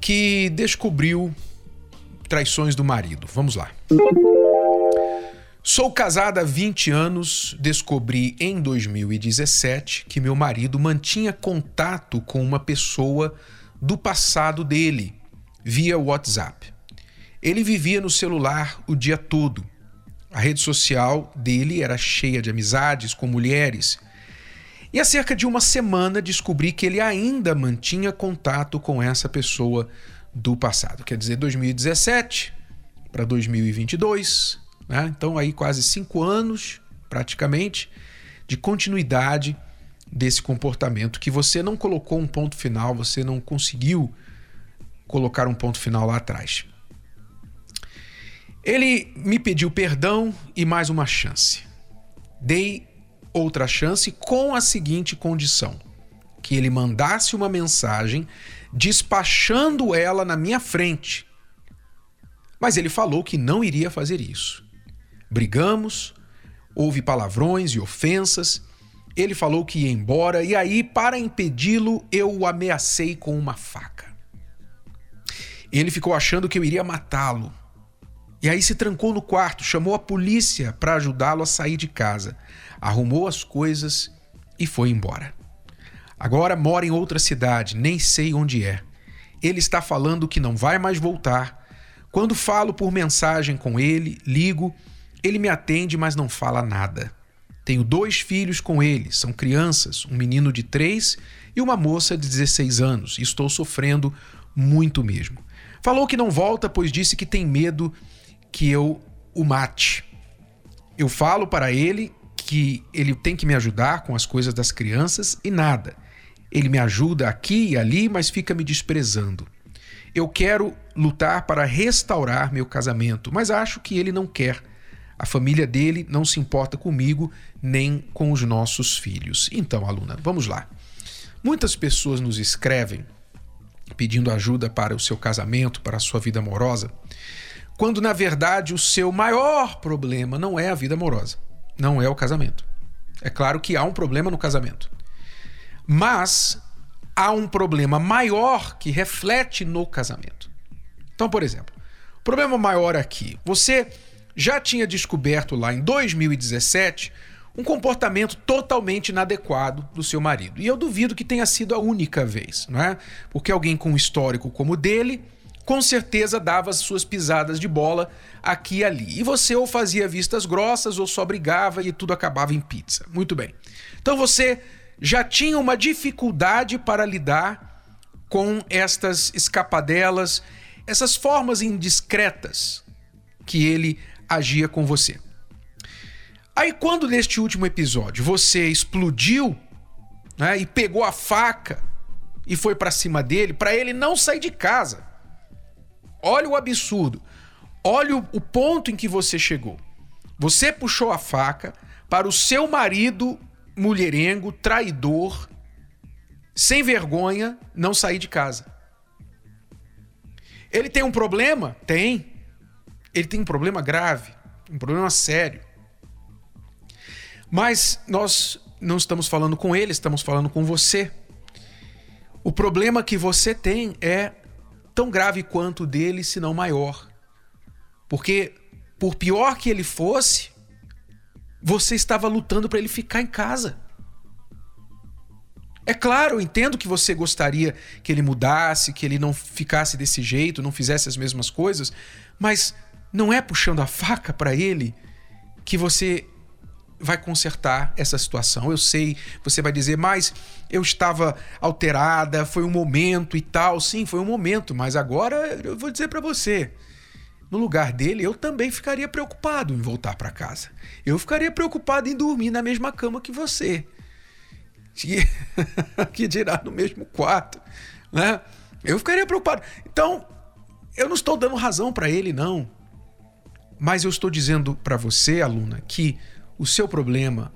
que 0.00 0.50
descobriu 0.50 1.34
traições 2.28 2.74
do 2.74 2.84
marido. 2.84 3.26
Vamos 3.32 3.56
lá. 3.56 3.70
Sou 5.62 5.92
casada 5.92 6.40
há 6.40 6.44
20 6.44 6.90
anos, 6.90 7.56
descobri 7.60 8.36
em 8.40 8.60
2017 8.60 10.06
que 10.08 10.20
meu 10.20 10.34
marido 10.34 10.78
mantinha 10.78 11.32
contato 11.32 12.20
com 12.22 12.42
uma 12.42 12.58
pessoa 12.58 13.34
do 13.80 13.98
passado 13.98 14.64
dele 14.64 15.14
via 15.62 15.98
WhatsApp. 15.98 16.72
Ele 17.42 17.62
vivia 17.62 18.00
no 18.00 18.10
celular 18.10 18.82
o 18.86 18.96
dia 18.96 19.18
todo. 19.18 19.64
A 20.30 20.40
rede 20.40 20.60
social 20.60 21.32
dele 21.36 21.82
era 21.82 21.96
cheia 21.96 22.40
de 22.40 22.50
amizades 22.50 23.14
com 23.14 23.26
mulheres. 23.26 23.98
E 24.92 24.98
há 24.98 25.04
cerca 25.04 25.36
de 25.36 25.46
uma 25.46 25.60
semana 25.60 26.22
descobri 26.22 26.72
que 26.72 26.86
ele 26.86 27.00
ainda 27.00 27.54
mantinha 27.54 28.10
contato 28.10 28.80
com 28.80 29.02
essa 29.02 29.28
pessoa 29.28 29.88
do 30.34 30.56
passado. 30.56 31.04
Quer 31.04 31.18
dizer, 31.18 31.36
2017 31.36 32.54
para 33.12 33.24
2022, 33.24 34.58
né? 34.88 35.12
então 35.14 35.36
aí 35.36 35.52
quase 35.52 35.82
cinco 35.82 36.22
anos, 36.22 36.80
praticamente, 37.08 37.90
de 38.46 38.56
continuidade 38.56 39.56
desse 40.10 40.40
comportamento 40.40 41.20
que 41.20 41.30
você 41.30 41.62
não 41.62 41.76
colocou 41.76 42.18
um 42.18 42.26
ponto 42.26 42.56
final, 42.56 42.94
você 42.94 43.22
não 43.22 43.40
conseguiu 43.40 44.12
colocar 45.06 45.46
um 45.46 45.54
ponto 45.54 45.78
final 45.78 46.06
lá 46.06 46.16
atrás. 46.16 46.64
Ele 48.64 49.12
me 49.16 49.38
pediu 49.38 49.70
perdão 49.70 50.34
e 50.56 50.64
mais 50.64 50.90
uma 50.90 51.06
chance. 51.06 51.62
Dei 52.40 52.87
outra 53.32 53.66
chance 53.66 54.10
com 54.12 54.54
a 54.54 54.60
seguinte 54.60 55.16
condição: 55.16 55.78
que 56.42 56.56
ele 56.56 56.70
mandasse 56.70 57.36
uma 57.36 57.48
mensagem 57.48 58.26
despachando 58.72 59.94
ela 59.94 60.24
na 60.24 60.36
minha 60.36 60.60
frente. 60.60 61.26
Mas 62.60 62.76
ele 62.76 62.88
falou 62.88 63.22
que 63.22 63.38
não 63.38 63.62
iria 63.62 63.90
fazer 63.90 64.20
isso. 64.20 64.64
Brigamos, 65.30 66.14
houve 66.74 67.02
palavrões 67.02 67.72
e 67.72 67.80
ofensas. 67.80 68.62
Ele 69.16 69.34
falou 69.34 69.64
que 69.64 69.80
ia 69.80 69.90
embora 69.90 70.44
e 70.44 70.54
aí, 70.54 70.82
para 70.82 71.18
impedi-lo, 71.18 72.06
eu 72.10 72.32
o 72.32 72.46
ameacei 72.46 73.16
com 73.16 73.36
uma 73.36 73.54
faca. 73.54 74.06
Ele 75.72 75.90
ficou 75.90 76.14
achando 76.14 76.48
que 76.48 76.58
eu 76.58 76.64
iria 76.64 76.84
matá-lo. 76.84 77.52
E 78.40 78.48
aí 78.48 78.62
se 78.62 78.74
trancou 78.74 79.12
no 79.12 79.20
quarto, 79.20 79.64
chamou 79.64 79.94
a 79.94 79.98
polícia 79.98 80.72
para 80.72 80.94
ajudá-lo 80.94 81.42
a 81.42 81.46
sair 81.46 81.76
de 81.76 81.88
casa, 81.88 82.36
arrumou 82.80 83.26
as 83.26 83.44
coisas 83.44 84.10
e 84.58 84.66
foi 84.66 84.90
embora. 84.90 85.34
Agora 86.18 86.56
mora 86.56 86.84
em 86.84 86.90
outra 86.90 87.18
cidade, 87.18 87.76
nem 87.76 87.98
sei 87.98 88.34
onde 88.34 88.64
é. 88.64 88.80
Ele 89.42 89.58
está 89.58 89.80
falando 89.80 90.26
que 90.26 90.40
não 90.40 90.56
vai 90.56 90.78
mais 90.78 90.98
voltar. 90.98 91.64
Quando 92.10 92.34
falo 92.34 92.74
por 92.74 92.90
mensagem 92.90 93.56
com 93.56 93.78
ele, 93.78 94.18
ligo, 94.26 94.74
ele 95.22 95.38
me 95.38 95.48
atende, 95.48 95.96
mas 95.96 96.16
não 96.16 96.28
fala 96.28 96.62
nada. 96.62 97.12
Tenho 97.64 97.84
dois 97.84 98.20
filhos 98.20 98.60
com 98.60 98.82
ele, 98.82 99.12
são 99.12 99.32
crianças, 99.32 100.06
um 100.06 100.16
menino 100.16 100.52
de 100.52 100.62
3 100.62 101.18
e 101.54 101.60
uma 101.60 101.76
moça 101.76 102.16
de 102.16 102.26
16 102.26 102.80
anos, 102.80 103.18
e 103.18 103.22
estou 103.22 103.48
sofrendo 103.48 104.12
muito 104.56 105.04
mesmo. 105.04 105.44
Falou 105.82 106.06
que 106.06 106.16
não 106.16 106.30
volta, 106.30 106.68
pois 106.68 106.90
disse 106.90 107.14
que 107.14 107.26
tem 107.26 107.46
medo 107.46 107.92
que 108.50 108.68
eu 108.68 109.00
o 109.34 109.44
mate. 109.44 110.04
Eu 110.96 111.08
falo 111.08 111.46
para 111.46 111.70
ele 111.70 112.12
que 112.48 112.82
ele 112.94 113.14
tem 113.14 113.36
que 113.36 113.44
me 113.44 113.54
ajudar 113.54 114.04
com 114.04 114.16
as 114.16 114.24
coisas 114.24 114.54
das 114.54 114.72
crianças 114.72 115.36
e 115.44 115.50
nada. 115.50 115.94
Ele 116.50 116.70
me 116.70 116.78
ajuda 116.78 117.28
aqui 117.28 117.72
e 117.72 117.76
ali, 117.76 118.08
mas 118.08 118.30
fica 118.30 118.54
me 118.54 118.64
desprezando. 118.64 119.46
Eu 120.14 120.26
quero 120.26 120.74
lutar 120.96 121.42
para 121.42 121.66
restaurar 121.66 122.50
meu 122.50 122.64
casamento, 122.64 123.30
mas 123.30 123.50
acho 123.50 123.80
que 123.80 123.98
ele 123.98 124.10
não 124.10 124.26
quer. 124.26 124.62
A 125.18 125.26
família 125.26 125.66
dele 125.66 126.06
não 126.08 126.24
se 126.24 126.40
importa 126.40 126.78
comigo 126.78 127.30
nem 127.60 128.02
com 128.14 128.32
os 128.32 128.40
nossos 128.40 128.96
filhos. 128.96 129.50
Então, 129.52 129.86
aluna, 129.86 130.16
vamos 130.22 130.46
lá. 130.46 130.70
Muitas 131.44 131.76
pessoas 131.76 132.18
nos 132.18 132.38
escrevem 132.38 133.04
pedindo 133.94 134.30
ajuda 134.30 134.70
para 134.70 134.96
o 134.96 135.00
seu 135.00 135.18
casamento, 135.18 135.82
para 135.82 135.98
a 135.98 136.00
sua 136.00 136.18
vida 136.18 136.38
amorosa, 136.38 136.90
quando 137.76 138.00
na 138.00 138.14
verdade 138.14 138.72
o 138.72 138.78
seu 138.78 139.12
maior 139.12 139.80
problema 139.80 140.38
não 140.38 140.58
é 140.58 140.70
a 140.70 140.74
vida 140.74 140.94
amorosa, 140.94 141.36
não 141.78 142.02
é 142.02 142.08
o 142.08 142.14
casamento. 142.14 142.64
É 143.22 143.30
claro 143.30 143.60
que 143.60 143.76
há 143.76 143.82
um 143.82 143.92
problema 143.92 144.30
no 144.30 144.38
casamento, 144.38 144.90
mas 145.86 146.60
há 147.16 147.30
um 147.30 147.48
problema 147.48 147.98
maior 147.98 148.78
que 148.78 148.90
reflete 148.90 149.64
no 149.64 149.86
casamento. 149.86 150.50
Então, 151.14 151.28
por 151.28 151.42
exemplo, 151.42 151.74
o 152.20 152.22
problema 152.22 152.56
maior 152.56 152.96
aqui, 152.96 153.38
você 153.44 153.88
já 154.36 154.60
tinha 154.60 154.86
descoberto 154.86 155.56
lá 155.56 155.72
em 155.72 155.80
2017 155.80 157.12
um 157.56 157.64
comportamento 157.64 158.36
totalmente 158.36 159.08
inadequado 159.08 159.88
do 159.92 160.02
seu 160.04 160.20
marido. 160.20 160.60
E 160.60 160.66
eu 160.66 160.76
duvido 160.76 161.16
que 161.16 161.24
tenha 161.24 161.44
sido 161.44 161.74
a 161.74 161.78
única 161.78 162.24
vez, 162.24 162.68
não 162.68 162.80
é? 162.80 162.96
Porque 163.30 163.50
alguém 163.50 163.76
com 163.76 163.90
um 163.90 163.96
histórico 163.96 164.48
como 164.48 164.74
o 164.74 164.76
dele, 164.76 165.24
com 165.68 165.82
certeza 165.82 166.40
dava 166.40 166.70
as 166.70 166.76
suas 166.76 167.04
pisadas 167.04 167.60
de 167.60 167.68
bola 167.68 168.10
aqui 168.42 168.76
e 168.76 168.84
ali. 168.84 169.20
E 169.20 169.22
você 169.22 169.54
ou 169.54 169.66
fazia 169.66 170.08
vistas 170.08 170.46
grossas 170.46 170.98
ou 170.98 171.06
só 171.06 171.26
brigava 171.26 171.82
e 171.82 171.92
tudo 171.92 172.14
acabava 172.14 172.54
em 172.54 172.60
pizza. 172.60 173.04
Muito 173.12 173.36
bem. 173.36 173.54
Então 174.00 174.16
você 174.16 174.62
já 174.98 175.22
tinha 175.22 175.58
uma 175.58 175.76
dificuldade 175.76 176.78
para 176.78 177.04
lidar 177.04 177.84
com 178.30 178.62
estas 178.70 179.30
escapadelas, 179.34 180.42
essas 180.86 181.14
formas 181.14 181.60
indiscretas 181.60 182.82
que 183.44 183.66
ele 183.66 183.98
agia 184.26 184.68
com 184.68 184.86
você. 184.86 185.20
Aí, 186.56 186.72
quando 186.72 187.06
neste 187.06 187.40
último 187.40 187.66
episódio 187.66 188.24
você 188.24 188.68
explodiu 188.68 189.54
né, 190.38 190.56
e 190.56 190.64
pegou 190.64 191.04
a 191.04 191.12
faca 191.12 191.84
e 192.46 192.56
foi 192.56 192.74
para 192.74 192.90
cima 192.90 193.22
dele, 193.22 193.52
para 193.52 193.76
ele 193.76 193.92
não 193.92 194.16
sair 194.16 194.40
de 194.40 194.50
casa. 194.50 195.07
Olha 196.22 196.48
o 196.48 196.56
absurdo. 196.56 197.22
Olha 197.82 198.16
o, 198.16 198.28
o 198.32 198.40
ponto 198.40 198.90
em 198.90 198.96
que 198.96 199.08
você 199.08 199.38
chegou. 199.38 199.78
Você 200.38 200.72
puxou 200.72 201.10
a 201.10 201.18
faca 201.18 201.72
para 202.08 202.26
o 202.26 202.32
seu 202.32 202.68
marido 202.68 203.38
mulherengo, 203.76 204.50
traidor, 204.50 205.48
sem 206.54 206.82
vergonha, 206.82 207.58
não 207.74 207.94
sair 207.94 208.18
de 208.18 208.28
casa. 208.28 208.66
Ele 210.72 210.88
tem 210.88 211.02
um 211.02 211.12
problema? 211.12 211.76
Tem. 211.86 212.32
Ele 213.14 213.26
tem 213.26 213.40
um 213.40 213.44
problema 213.44 213.80
grave, 213.80 214.32
um 214.70 214.78
problema 214.78 215.08
sério. 215.10 215.60
Mas 217.50 218.00
nós 218.06 218.60
não 218.80 218.96
estamos 218.96 219.26
falando 219.28 219.56
com 219.56 219.74
ele, 219.74 219.92
estamos 219.92 220.20
falando 220.20 220.50
com 220.50 220.64
você. 220.64 221.10
O 222.44 222.52
problema 222.52 223.02
que 223.02 223.16
você 223.16 223.54
tem 223.54 223.94
é 224.00 224.32
tão 224.98 225.10
grave 225.10 225.44
quanto 225.44 225.84
o 225.84 225.86
dele, 225.86 226.24
se 226.24 226.40
não 226.40 226.52
maior. 226.52 227.08
Porque, 228.08 228.52
por 228.98 229.14
pior 229.14 229.56
que 229.56 229.70
ele 229.70 229.84
fosse, 229.84 230.50
você 231.62 231.94
estava 231.94 232.26
lutando 232.26 232.68
para 232.68 232.80
ele 232.80 232.88
ficar 232.88 233.20
em 233.20 233.26
casa. 233.26 233.78
É 235.86 235.94
claro, 235.94 236.34
eu 236.34 236.40
entendo 236.40 236.76
que 236.76 236.88
você 236.88 237.14
gostaria 237.14 237.76
que 238.02 238.10
ele 238.10 238.22
mudasse, 238.22 238.92
que 238.92 239.06
ele 239.06 239.20
não 239.20 239.32
ficasse 239.32 239.96
desse 239.96 240.20
jeito, 240.20 240.64
não 240.64 240.72
fizesse 240.72 241.08
as 241.08 241.16
mesmas 241.16 241.48
coisas, 241.48 241.92
mas 242.36 242.74
não 243.12 243.32
é 243.32 243.40
puxando 243.40 243.78
a 243.78 243.86
faca 243.86 244.32
para 244.32 244.52
ele 244.52 244.92
que 245.64 245.78
você 245.78 246.26
vai 247.00 247.16
consertar 247.16 247.92
essa 247.96 248.18
situação. 248.18 248.70
Eu 248.70 248.78
sei, 248.78 249.16
você 249.44 249.62
vai 249.62 249.72
dizer, 249.72 249.96
mas 249.96 250.32
eu 250.70 250.82
estava 250.82 251.36
alterada, 251.60 252.44
foi 252.44 252.64
um 252.64 252.70
momento 252.70 253.36
e 253.36 253.40
tal. 253.40 253.80
Sim, 253.80 254.04
foi 254.04 254.20
um 254.20 254.24
momento, 254.24 254.74
mas 254.74 254.96
agora 254.96 255.36
eu 255.62 255.76
vou 255.76 255.90
dizer 255.90 256.08
para 256.08 256.20
você. 256.20 256.72
No 257.50 257.56
lugar 257.56 257.92
dele, 257.92 258.22
eu 258.22 258.34
também 258.34 258.70
ficaria 258.70 259.08
preocupado 259.08 259.72
em 259.72 259.80
voltar 259.80 260.16
para 260.16 260.30
casa. 260.30 260.68
Eu 261.06 261.18
ficaria 261.18 261.50
preocupado 261.50 262.08
em 262.08 262.14
dormir 262.14 262.50
na 262.50 262.62
mesma 262.62 262.92
cama 262.92 263.20
que 263.20 263.32
você. 263.32 263.86
Que 266.12 266.26
dirá 266.26 266.60
no 266.64 266.72
mesmo 266.72 267.04
quarto, 267.06 267.60
né? 268.12 268.40
Eu 268.84 268.98
ficaria 268.98 269.24
preocupado. 269.24 269.62
Então, 269.86 270.26
eu 270.96 271.06
não 271.06 271.14
estou 271.14 271.36
dando 271.36 271.54
razão 271.54 271.92
para 271.92 272.10
ele, 272.10 272.32
não. 272.32 272.68
Mas 273.78 274.02
eu 274.02 274.10
estou 274.10 274.28
dizendo 274.28 274.74
para 274.74 274.96
você, 274.96 275.40
aluna, 275.40 275.80
que 275.86 276.18
o 276.58 276.66
seu 276.66 276.88
problema 276.88 277.52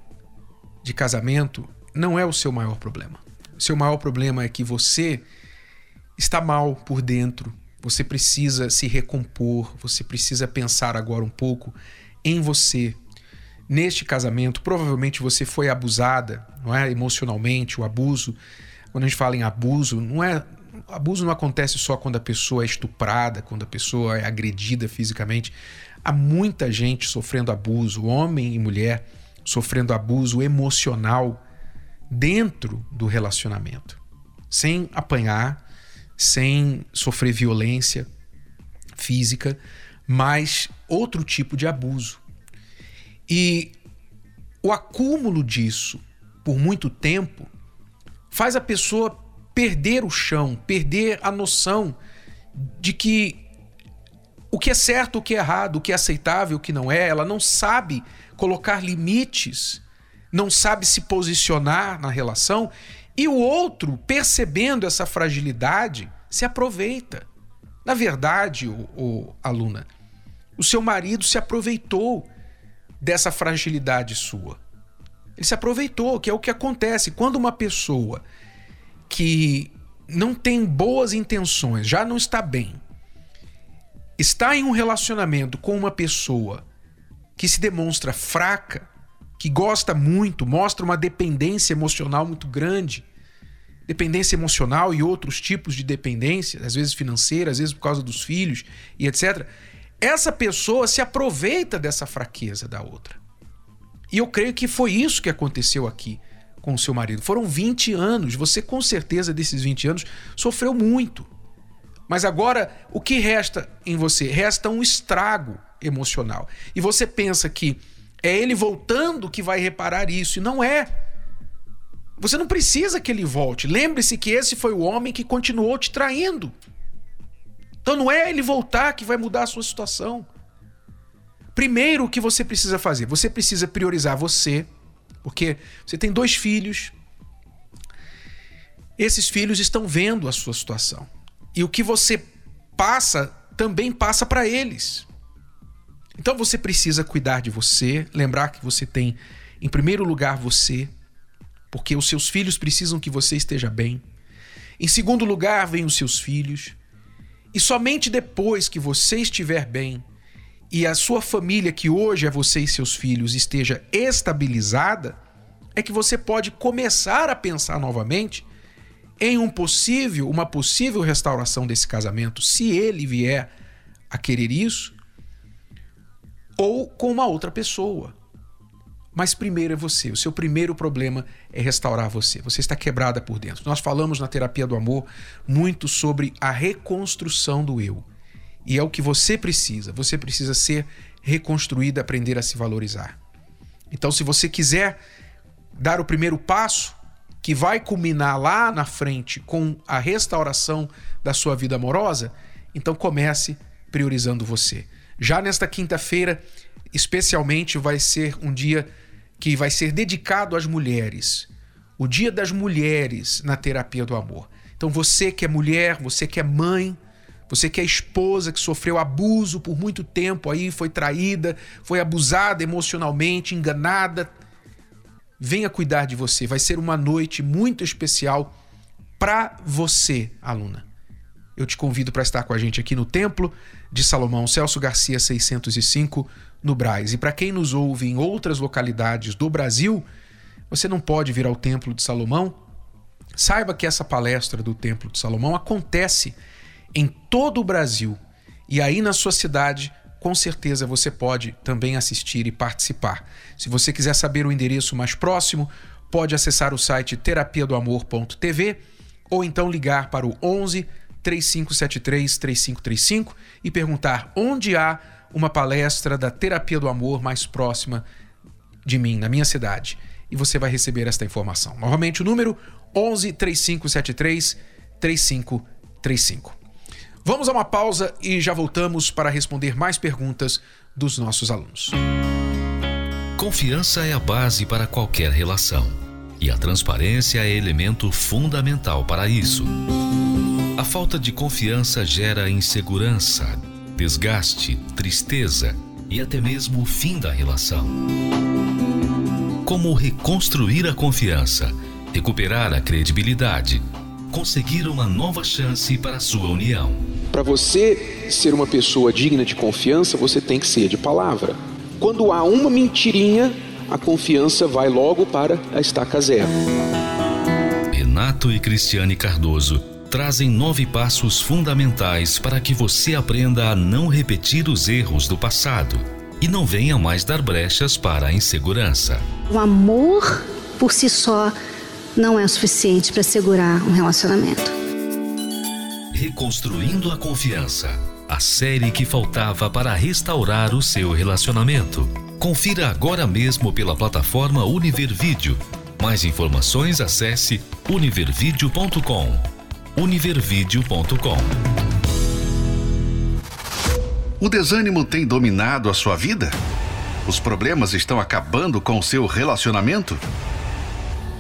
de 0.83 0.95
casamento 0.95 1.69
não 1.95 2.19
é 2.19 2.25
o 2.25 2.33
seu 2.33 2.53
maior 2.53 2.77
problema. 2.77 3.19
O 3.57 3.61
seu 3.61 3.77
maior 3.77 3.97
problema 3.97 4.45
é 4.45 4.49
que 4.49 4.65
você 4.65 5.21
está 6.17 6.41
mal 6.41 6.77
por 6.77 7.03
dentro. 7.03 7.53
Você 7.81 8.05
precisa 8.05 8.71
se 8.71 8.87
recompor, 8.87 9.75
você 9.79 10.05
precisa 10.05 10.47
pensar 10.47 10.97
agora 10.97 11.25
um 11.25 11.29
pouco 11.29 11.75
em 12.25 12.41
você. 12.41 12.95
Neste 13.69 14.05
casamento, 14.05 14.63
provavelmente 14.63 15.23
você 15.23 15.45
foi 15.45 15.69
abusada, 15.69 16.47
não 16.65 16.75
é? 16.75 16.91
Emocionalmente, 16.91 17.81
o 17.81 17.85
abuso. 17.85 18.35
Quando 18.93 19.05
a 19.05 19.09
gente 19.09 19.17
fala 19.17 19.37
em 19.37 19.43
abuso, 19.43 20.01
não 20.01 20.23
é 20.23 20.45
abuso 20.89 21.25
não 21.25 21.33
acontece 21.33 21.79
só 21.79 21.97
quando 21.97 22.17
a 22.17 22.21
pessoa 22.21 22.63
é 22.63 22.67
estuprada, 22.67 23.43
quando 23.43 23.63
a 23.63 23.67
pessoa 23.67 24.19
é 24.19 24.25
agredida 24.25 24.89
fisicamente. 24.89 25.53
Há 26.05 26.13
muita 26.13 26.71
gente 26.71 27.09
sofrendo 27.09 27.53
abuso, 27.53 28.05
homem 28.05 28.55
e 28.55 28.59
mulher 28.59 29.07
sofrendo 29.45 29.93
abuso 29.93 30.43
emocional 30.43 31.45
dentro 32.11 32.85
do 32.91 33.07
relacionamento, 33.07 34.01
sem 34.51 34.89
apanhar, 34.93 35.67
sem 36.17 36.85
sofrer 36.93 37.33
violência 37.33 38.07
física, 38.97 39.59
mas 40.07 40.69
outro 40.89 41.25
tipo 41.25 41.57
de 41.57 41.67
abuso. 41.67 42.21
E 43.29 43.73
o 44.63 44.73
acúmulo 44.73 45.43
disso 45.43 46.01
por 46.45 46.59
muito 46.59 46.91
tempo 46.91 47.49
faz 48.31 48.57
a 48.57 48.61
pessoa 48.61 49.19
perder 49.55 50.05
o 50.05 50.11
chão, 50.11 50.57
perder 50.67 51.19
a 51.23 51.31
noção 51.31 51.97
de 52.81 52.93
que 52.93 53.42
o 54.53 54.59
que 54.59 54.71
é 54.71 54.75
certo, 54.75 55.19
o 55.19 55.23
que 55.23 55.35
é 55.35 55.39
errado, 55.39 55.77
o 55.77 55.81
que 55.81 55.93
é 55.93 55.95
aceitável, 55.95 56.59
o 56.59 56.61
que 56.61 56.75
não 56.75 56.93
é, 56.93 57.09
ela 57.09 57.25
não 57.25 57.41
sabe 57.41 58.05
colocar 58.37 58.85
limites, 58.85 59.81
não 60.31 60.51
sabe 60.51 60.85
se 60.85 61.01
posicionar 61.01 61.99
na 61.99 62.11
relação, 62.11 62.71
e 63.17 63.27
o 63.27 63.35
outro, 63.35 63.97
percebendo 64.07 64.87
essa 64.87 65.07
fragilidade, 65.07 66.13
se 66.29 66.45
aproveita. 66.45 67.27
Na 67.83 67.95
verdade, 67.95 68.69
o, 68.69 68.89
o 68.95 69.37
aluna, 69.43 69.87
o 70.59 70.63
seu 70.63 70.83
marido 70.83 71.25
se 71.25 71.39
aproveitou 71.39 72.29
dessa 73.01 73.33
fragilidade 73.33 74.15
sua. 74.15 74.61
Ele 75.35 75.47
se 75.47 75.55
aproveitou, 75.55 76.21
que 76.21 76.29
é 76.29 76.33
o 76.33 76.39
que 76.39 76.51
acontece 76.51 77.11
quando 77.11 77.37
uma 77.37 77.53
pessoa 77.53 78.23
que 79.09 79.73
não 80.07 80.35
tem 80.35 80.63
boas 80.63 81.15
intenções, 81.15 81.87
já 81.87 82.05
não 82.05 82.19
está 82.19 82.43
bem, 82.43 82.75
está 84.23 84.57
em 84.57 84.65
um 84.65 84.71
relacionamento 84.71 85.59
com 85.59 85.77
uma 85.77 85.91
pessoa 85.91 86.65
que 87.37 87.49
se 87.49 87.61
demonstra 87.61 88.13
fraca, 88.13 88.89
que 89.39 89.51
gosta 89.51 89.95
muito, 89.95 90.47
mostra 90.47 90.85
uma 90.85 90.97
dependência 90.97 91.73
emocional 91.73 92.25
muito 92.25 92.47
grande, 92.47 93.05
dependência 93.87 94.37
emocional 94.37 94.95
e 94.95 95.03
outros 95.03 95.41
tipos 95.41 95.75
de 95.75 95.83
dependência, 95.83 96.65
às 96.65 96.75
vezes 96.75 96.95
financeira, 96.95 97.51
às 97.51 97.59
vezes 97.59 97.75
por 97.75 97.81
causa 97.81 98.03
dos 98.03 98.23
filhos 98.23 98.65
e 98.99 99.07
etc. 99.07 99.47
Essa 100.01 100.31
pessoa 100.31 100.87
se 100.87 101.01
aproveita 101.01 101.79
dessa 101.79 102.07
fraqueza 102.07 102.69
da 102.69 102.81
outra. 102.81 103.21
E 104.13 104.19
eu 104.19 104.29
creio 104.29 104.55
que 104.55 104.69
foi 104.69 104.93
isso 104.93 105.21
que 105.21 105.31
aconteceu 105.31 105.87
aqui 105.87 106.21
com 106.61 106.75
o 106.75 106.79
seu 106.79 106.95
marido. 106.95 107.23
Foram 107.23 107.45
20 107.45 107.93
anos. 107.95 108.35
Você, 108.37 108.63
com 108.63 108.81
certeza, 108.81 109.35
desses 109.35 109.63
20 109.63 109.89
anos, 109.89 110.05
sofreu 110.37 110.73
muito. 110.73 111.27
Mas 112.13 112.27
agora, 112.27 112.71
o 112.91 113.01
que 113.01 113.21
resta 113.21 113.67
em 113.87 113.97
você? 113.97 114.27
Resta 114.27 114.69
um 114.69 114.83
estrago 114.83 115.59
emocional. 115.81 116.47
E 116.77 116.81
você 116.81 117.07
pensa 117.07 117.49
que 117.49 117.81
é 118.23 118.37
ele 118.37 118.55
voltando 118.55 119.31
que 119.31 119.43
vai 119.43 119.59
reparar 119.59 120.11
isso. 120.11 120.39
E 120.39 120.43
não 120.43 120.63
é. 120.63 120.87
Você 122.19 122.37
não 122.37 122.47
precisa 122.47 123.01
que 123.01 123.11
ele 123.11 123.25
volte. 123.25 123.67
Lembre-se 123.67 124.19
que 124.19 124.31
esse 124.31 124.55
foi 124.55 124.75
o 124.75 124.81
homem 124.81 125.11
que 125.11 125.25
continuou 125.25 125.79
te 125.79 125.91
traindo. 125.91 126.53
Então 127.81 127.97
não 127.97 128.11
é 128.11 128.29
ele 128.29 128.43
voltar 128.43 128.93
que 128.93 129.07
vai 129.07 129.17
mudar 129.17 129.45
a 129.45 129.47
sua 129.47 129.63
situação. 129.63 130.27
Primeiro, 131.55 132.05
o 132.05 132.11
que 132.11 132.21
você 132.21 132.45
precisa 132.45 132.79
fazer? 132.79 133.07
Você 133.07 133.31
precisa 133.31 133.67
priorizar 133.67 134.19
você 134.19 134.67
porque 135.23 135.57
você 135.87 135.97
tem 135.97 136.13
dois 136.13 136.35
filhos. 136.35 136.93
Esses 138.99 139.31
filhos 139.31 139.59
estão 139.61 139.89
vendo 139.89 140.29
a 140.29 140.33
sua 140.33 140.53
situação. 140.53 141.09
E 141.55 141.63
o 141.63 141.69
que 141.69 141.83
você 141.83 142.25
passa 142.77 143.27
também 143.57 143.93
passa 143.93 144.25
para 144.25 144.47
eles. 144.47 145.07
Então 146.19 146.37
você 146.37 146.59
precisa 146.59 147.05
cuidar 147.05 147.41
de 147.41 147.51
você, 147.51 148.07
lembrar 148.13 148.49
que 148.49 148.65
você 148.65 148.87
tem 148.87 149.17
em 149.61 149.69
primeiro 149.69 150.05
lugar 150.05 150.37
você, 150.37 150.89
porque 151.71 151.97
os 151.97 152.09
seus 152.09 152.29
filhos 152.29 152.59
precisam 152.59 153.01
que 153.01 153.11
você 153.11 153.37
esteja 153.37 153.71
bem. 153.71 154.03
Em 154.79 154.89
segundo 154.89 155.25
lugar, 155.25 155.67
vem 155.67 155.85
os 155.85 155.97
seus 155.97 156.19
filhos. 156.19 156.75
E 157.55 157.61
somente 157.61 158.11
depois 158.11 158.69
que 158.69 158.81
você 158.81 159.19
estiver 159.19 159.67
bem, 159.67 160.03
e 160.71 160.87
a 160.87 160.95
sua 160.95 161.21
família, 161.21 161.71
que 161.71 161.91
hoje 161.91 162.27
é 162.27 162.31
você 162.31 162.61
e 162.61 162.67
seus 162.67 162.95
filhos, 162.95 163.35
esteja 163.35 163.85
estabilizada, 163.93 165.17
é 165.77 165.83
que 165.83 165.93
você 165.93 166.17
pode 166.17 166.51
começar 166.51 167.29
a 167.29 167.37
pensar 167.37 167.79
novamente 167.79 168.45
em 169.25 169.39
um 169.39 169.49
possível, 169.49 170.29
uma 170.29 170.45
possível 170.45 171.01
restauração 171.01 171.65
desse 171.65 171.87
casamento, 171.87 172.43
se 172.43 172.77
ele 172.77 173.07
vier 173.07 173.49
a 174.11 174.19
querer 174.19 174.51
isso, 174.51 174.93
ou 176.59 176.89
com 176.89 177.13
uma 177.13 177.25
outra 177.25 177.49
pessoa. 177.49 178.13
Mas 179.15 179.33
primeiro 179.33 179.75
é 179.75 179.77
você. 179.77 180.11
O 180.11 180.17
seu 180.17 180.33
primeiro 180.33 180.75
problema 180.75 181.25
é 181.53 181.63
restaurar 181.63 182.11
você. 182.11 182.43
Você 182.43 182.61
está 182.61 182.75
quebrada 182.75 183.21
por 183.21 183.39
dentro. 183.39 183.63
Nós 183.65 183.79
falamos 183.79 184.19
na 184.19 184.27
terapia 184.27 184.67
do 184.67 184.75
amor 184.75 185.05
muito 185.47 185.87
sobre 185.87 186.35
a 186.41 186.51
reconstrução 186.51 187.65
do 187.65 187.81
eu. 187.81 188.03
E 188.67 188.77
é 188.77 188.83
o 188.83 188.91
que 188.91 189.01
você 189.01 189.39
precisa. 189.39 189.93
Você 189.93 190.19
precisa 190.19 190.53
ser 190.53 190.85
reconstruída, 191.23 192.01
aprender 192.01 192.37
a 192.39 192.43
se 192.43 192.57
valorizar. 192.57 193.21
Então, 193.93 194.11
se 194.11 194.25
você 194.25 194.49
quiser 194.49 194.99
dar 195.73 196.01
o 196.01 196.05
primeiro 196.05 196.37
passo, 196.37 196.97
que 197.43 197.55
vai 197.55 197.81
culminar 197.81 198.39
lá 198.39 198.71
na 198.71 198.85
frente 198.85 199.41
com 199.41 199.77
a 199.87 199.99
restauração 199.99 200.89
da 201.25 201.35
sua 201.35 201.57
vida 201.57 201.75
amorosa, 201.75 202.33
então 202.73 202.95
comece 202.95 203.59
priorizando 203.91 204.45
você. 204.45 204.87
Já 205.19 205.43
nesta 205.43 205.67
quinta-feira, 205.67 206.41
especialmente, 206.95 207.77
vai 207.79 207.99
ser 207.99 208.37
um 208.41 208.55
dia 208.55 208.89
que 209.41 209.57
vai 209.57 209.71
ser 209.71 209.91
dedicado 209.91 210.55
às 210.55 210.67
mulheres. 210.67 211.49
O 211.99 212.07
Dia 212.07 212.31
das 212.31 212.53
Mulheres 212.53 213.43
na 213.45 213.57
terapia 213.57 214.07
do 214.07 214.15
amor. 214.15 214.49
Então, 214.77 214.89
você 214.89 215.31
que 215.31 215.45
é 215.45 215.49
mulher, 215.49 216.01
você 216.01 216.27
que 216.27 216.41
é 216.41 216.43
mãe, 216.43 216.97
você 217.49 217.69
que 217.69 217.81
é 217.81 217.85
esposa, 217.85 218.51
que 218.51 218.59
sofreu 218.59 218.99
abuso 218.99 219.61
por 219.61 219.79
muito 219.79 220.03
tempo 220.03 220.51
aí, 220.51 220.71
foi 220.71 220.89
traída, 220.89 221.57
foi 221.83 222.01
abusada 222.01 222.63
emocionalmente, 222.63 223.55
enganada, 223.55 224.31
venha 225.45 225.69
cuidar 225.69 226.05
de 226.05 226.15
você. 226.15 226.47
Vai 226.47 226.61
ser 226.61 226.79
uma 226.79 226.97
noite 226.97 227.43
muito 227.43 227.83
especial 227.83 228.55
para 229.19 229.57
você, 229.67 230.31
aluna. 230.41 230.87
Eu 231.57 231.67
te 231.67 231.77
convido 231.77 232.13
para 232.13 232.23
estar 232.23 232.45
com 232.45 232.55
a 232.55 232.59
gente 232.59 232.79
aqui 232.79 232.95
no 232.95 233.05
Templo 233.05 233.53
de 233.91 234.05
Salomão, 234.05 234.47
Celso 234.47 234.79
Garcia 234.79 235.19
605, 235.19 236.31
no 236.63 236.77
Braz. 236.77 237.13
E 237.13 237.19
para 237.19 237.33
quem 237.33 237.51
nos 237.51 237.75
ouve 237.75 238.07
em 238.07 238.17
outras 238.17 238.61
localidades 238.61 239.35
do 239.35 239.51
Brasil, 239.51 240.05
você 240.71 240.87
não 240.87 241.01
pode 241.01 241.33
vir 241.33 241.45
ao 241.45 241.57
Templo 241.57 241.93
de 241.93 242.05
Salomão. 242.05 242.55
Saiba 243.35 243.75
que 243.75 243.85
essa 243.85 244.05
palestra 244.05 244.63
do 244.63 244.77
Templo 244.77 245.11
de 245.11 245.19
Salomão 245.19 245.57
acontece 245.57 246.37
em 246.95 247.09
todo 247.09 247.61
o 247.61 247.65
Brasil. 247.65 248.17
E 248.69 248.81
aí 248.81 249.03
na 249.03 249.13
sua 249.13 249.33
cidade, 249.33 249.93
com 250.23 250.37
certeza 250.37 250.87
você 250.87 251.11
pode 251.11 251.53
também 251.65 251.97
assistir 251.97 252.47
e 252.47 252.53
participar. 252.53 253.29
Se 253.59 253.69
você 253.69 253.93
quiser 253.93 254.15
saber 254.15 254.47
o 254.47 254.53
endereço 254.53 254.95
mais 254.95 255.17
próximo, 255.17 255.69
pode 256.13 256.33
acessar 256.33 256.73
o 256.73 256.79
site 256.79 257.17
terapiadoamor.tv 257.17 258.77
ou 259.29 259.43
então 259.43 259.69
ligar 259.69 260.11
para 260.11 260.25
o 260.25 260.39
11 260.41 260.87
3573 261.25 262.39
3535 262.39 263.37
e 263.65 263.71
perguntar 263.71 264.33
onde 264.37 264.77
há 264.77 265.01
uma 265.35 265.51
palestra 265.51 266.17
da 266.17 266.31
Terapia 266.31 266.79
do 266.79 266.89
Amor 266.89 267.21
mais 267.21 267.45
próxima 267.45 268.05
de 268.87 269.01
mim, 269.01 269.19
na 269.19 269.29
minha 269.29 269.45
cidade. 269.45 269.99
E 270.31 270.37
você 270.37 270.57
vai 270.57 270.71
receber 270.71 271.09
esta 271.09 271.25
informação. 271.25 271.77
Novamente 271.81 272.23
o 272.23 272.25
número 272.25 272.57
11 272.95 273.33
3573 273.33 274.57
3535. 275.01 276.62
Vamos 277.25 277.49
a 277.49 277.53
uma 277.53 277.65
pausa 277.65 278.13
e 278.21 278.41
já 278.41 278.53
voltamos 278.53 279.11
para 279.11 279.31
responder 279.31 279.77
mais 279.77 279.97
perguntas 279.97 280.61
dos 280.95 281.19
nossos 281.19 281.53
alunos. 281.53 281.93
Confiança 283.37 284.05
é 284.05 284.13
a 284.13 284.19
base 284.19 284.67
para 284.67 284.89
qualquer 284.89 285.31
relação 285.31 285.89
e 286.41 286.51
a 286.51 286.59
transparência 286.59 287.39
é 287.39 287.49
elemento 287.49 288.11
fundamental 288.11 289.05
para 289.05 289.29
isso. 289.29 289.65
A 290.77 290.83
falta 290.83 291.17
de 291.17 291.31
confiança 291.31 292.05
gera 292.05 292.51
insegurança, 292.51 293.47
desgaste, 293.97 294.75
tristeza 294.97 295.77
e 296.11 296.21
até 296.21 296.41
mesmo 296.41 296.83
o 296.83 296.85
fim 296.85 297.21
da 297.21 297.31
relação. 297.31 297.87
Como 299.65 299.95
reconstruir 299.95 300.89
a 300.89 300.95
confiança, 300.95 301.73
recuperar 302.13 302.73
a 302.73 302.81
credibilidade, 302.81 303.81
conseguir 304.33 304.89
uma 304.89 305.07
nova 305.07 305.45
chance 305.45 305.97
para 305.99 306.17
a 306.17 306.21
sua 306.21 306.49
união. 306.49 306.91
Para 307.31 307.43
você 307.43 308.27
ser 308.31 308.55
uma 308.55 308.67
pessoa 308.67 309.13
digna 309.13 309.45
de 309.45 309.55
confiança, 309.55 310.17
você 310.17 310.41
tem 310.41 310.59
que 310.59 310.67
ser 310.67 310.89
de 310.89 310.97
palavra. 310.97 311.55
Quando 312.01 312.33
há 312.33 312.43
uma 312.43 312.71
mentirinha, 312.71 313.53
a 313.91 313.99
confiança 313.99 314.67
vai 314.67 314.89
logo 314.89 315.27
para 315.27 315.61
a 315.75 315.81
estaca 315.81 316.21
zero. 316.21 316.49
Renato 317.93 318.51
e 318.51 318.59
Cristiane 318.59 319.15
Cardoso 319.15 319.79
trazem 320.11 320.51
nove 320.51 320.87
passos 320.87 321.41
fundamentais 321.41 322.39
para 322.39 322.59
que 322.59 322.75
você 322.75 323.15
aprenda 323.15 323.71
a 323.71 323.77
não 323.77 324.09
repetir 324.09 324.69
os 324.69 324.89
erros 324.89 325.29
do 325.29 325.37
passado 325.37 325.99
e 326.41 326.49
não 326.49 326.67
venha 326.67 326.99
mais 326.99 327.23
dar 327.23 327.41
brechas 327.41 327.97
para 327.97 328.29
a 328.29 328.33
insegurança. 328.33 329.21
O 329.51 329.59
amor 329.59 330.43
por 330.79 330.91
si 330.91 331.09
só 331.09 331.53
não 332.17 332.39
é 332.39 332.47
suficiente 332.47 333.13
para 333.13 333.23
segurar 333.23 333.83
um 333.83 333.93
relacionamento. 333.93 334.71
Reconstruindo 336.13 337.11
a 337.11 337.17
confiança. 337.17 337.91
A 338.29 338.41
série 338.41 338.91
que 338.91 339.05
faltava 339.05 339.69
para 339.69 339.95
restaurar 339.95 340.75
o 340.75 340.83
seu 340.83 341.13
relacionamento. 341.13 342.09
Confira 342.39 342.89
agora 342.89 343.27
mesmo 343.27 343.73
pela 343.73 343.97
plataforma 343.97 344.65
Univervídeo. 344.65 345.57
Mais 346.01 346.25
informações 346.25 347.01
acesse 347.01 347.61
univervideo.com. 347.89 349.39
univervideo.com. 349.97 351.37
O 354.41 354.49
desânimo 354.49 355.05
tem 355.05 355.27
dominado 355.27 355.89
a 355.89 355.95
sua 355.95 356.17
vida? 356.17 356.51
Os 357.29 357.39
problemas 357.39 357.95
estão 357.95 358.19
acabando 358.19 358.81
com 358.81 358.99
o 358.99 359.03
seu 359.03 359.27
relacionamento? 359.27 360.19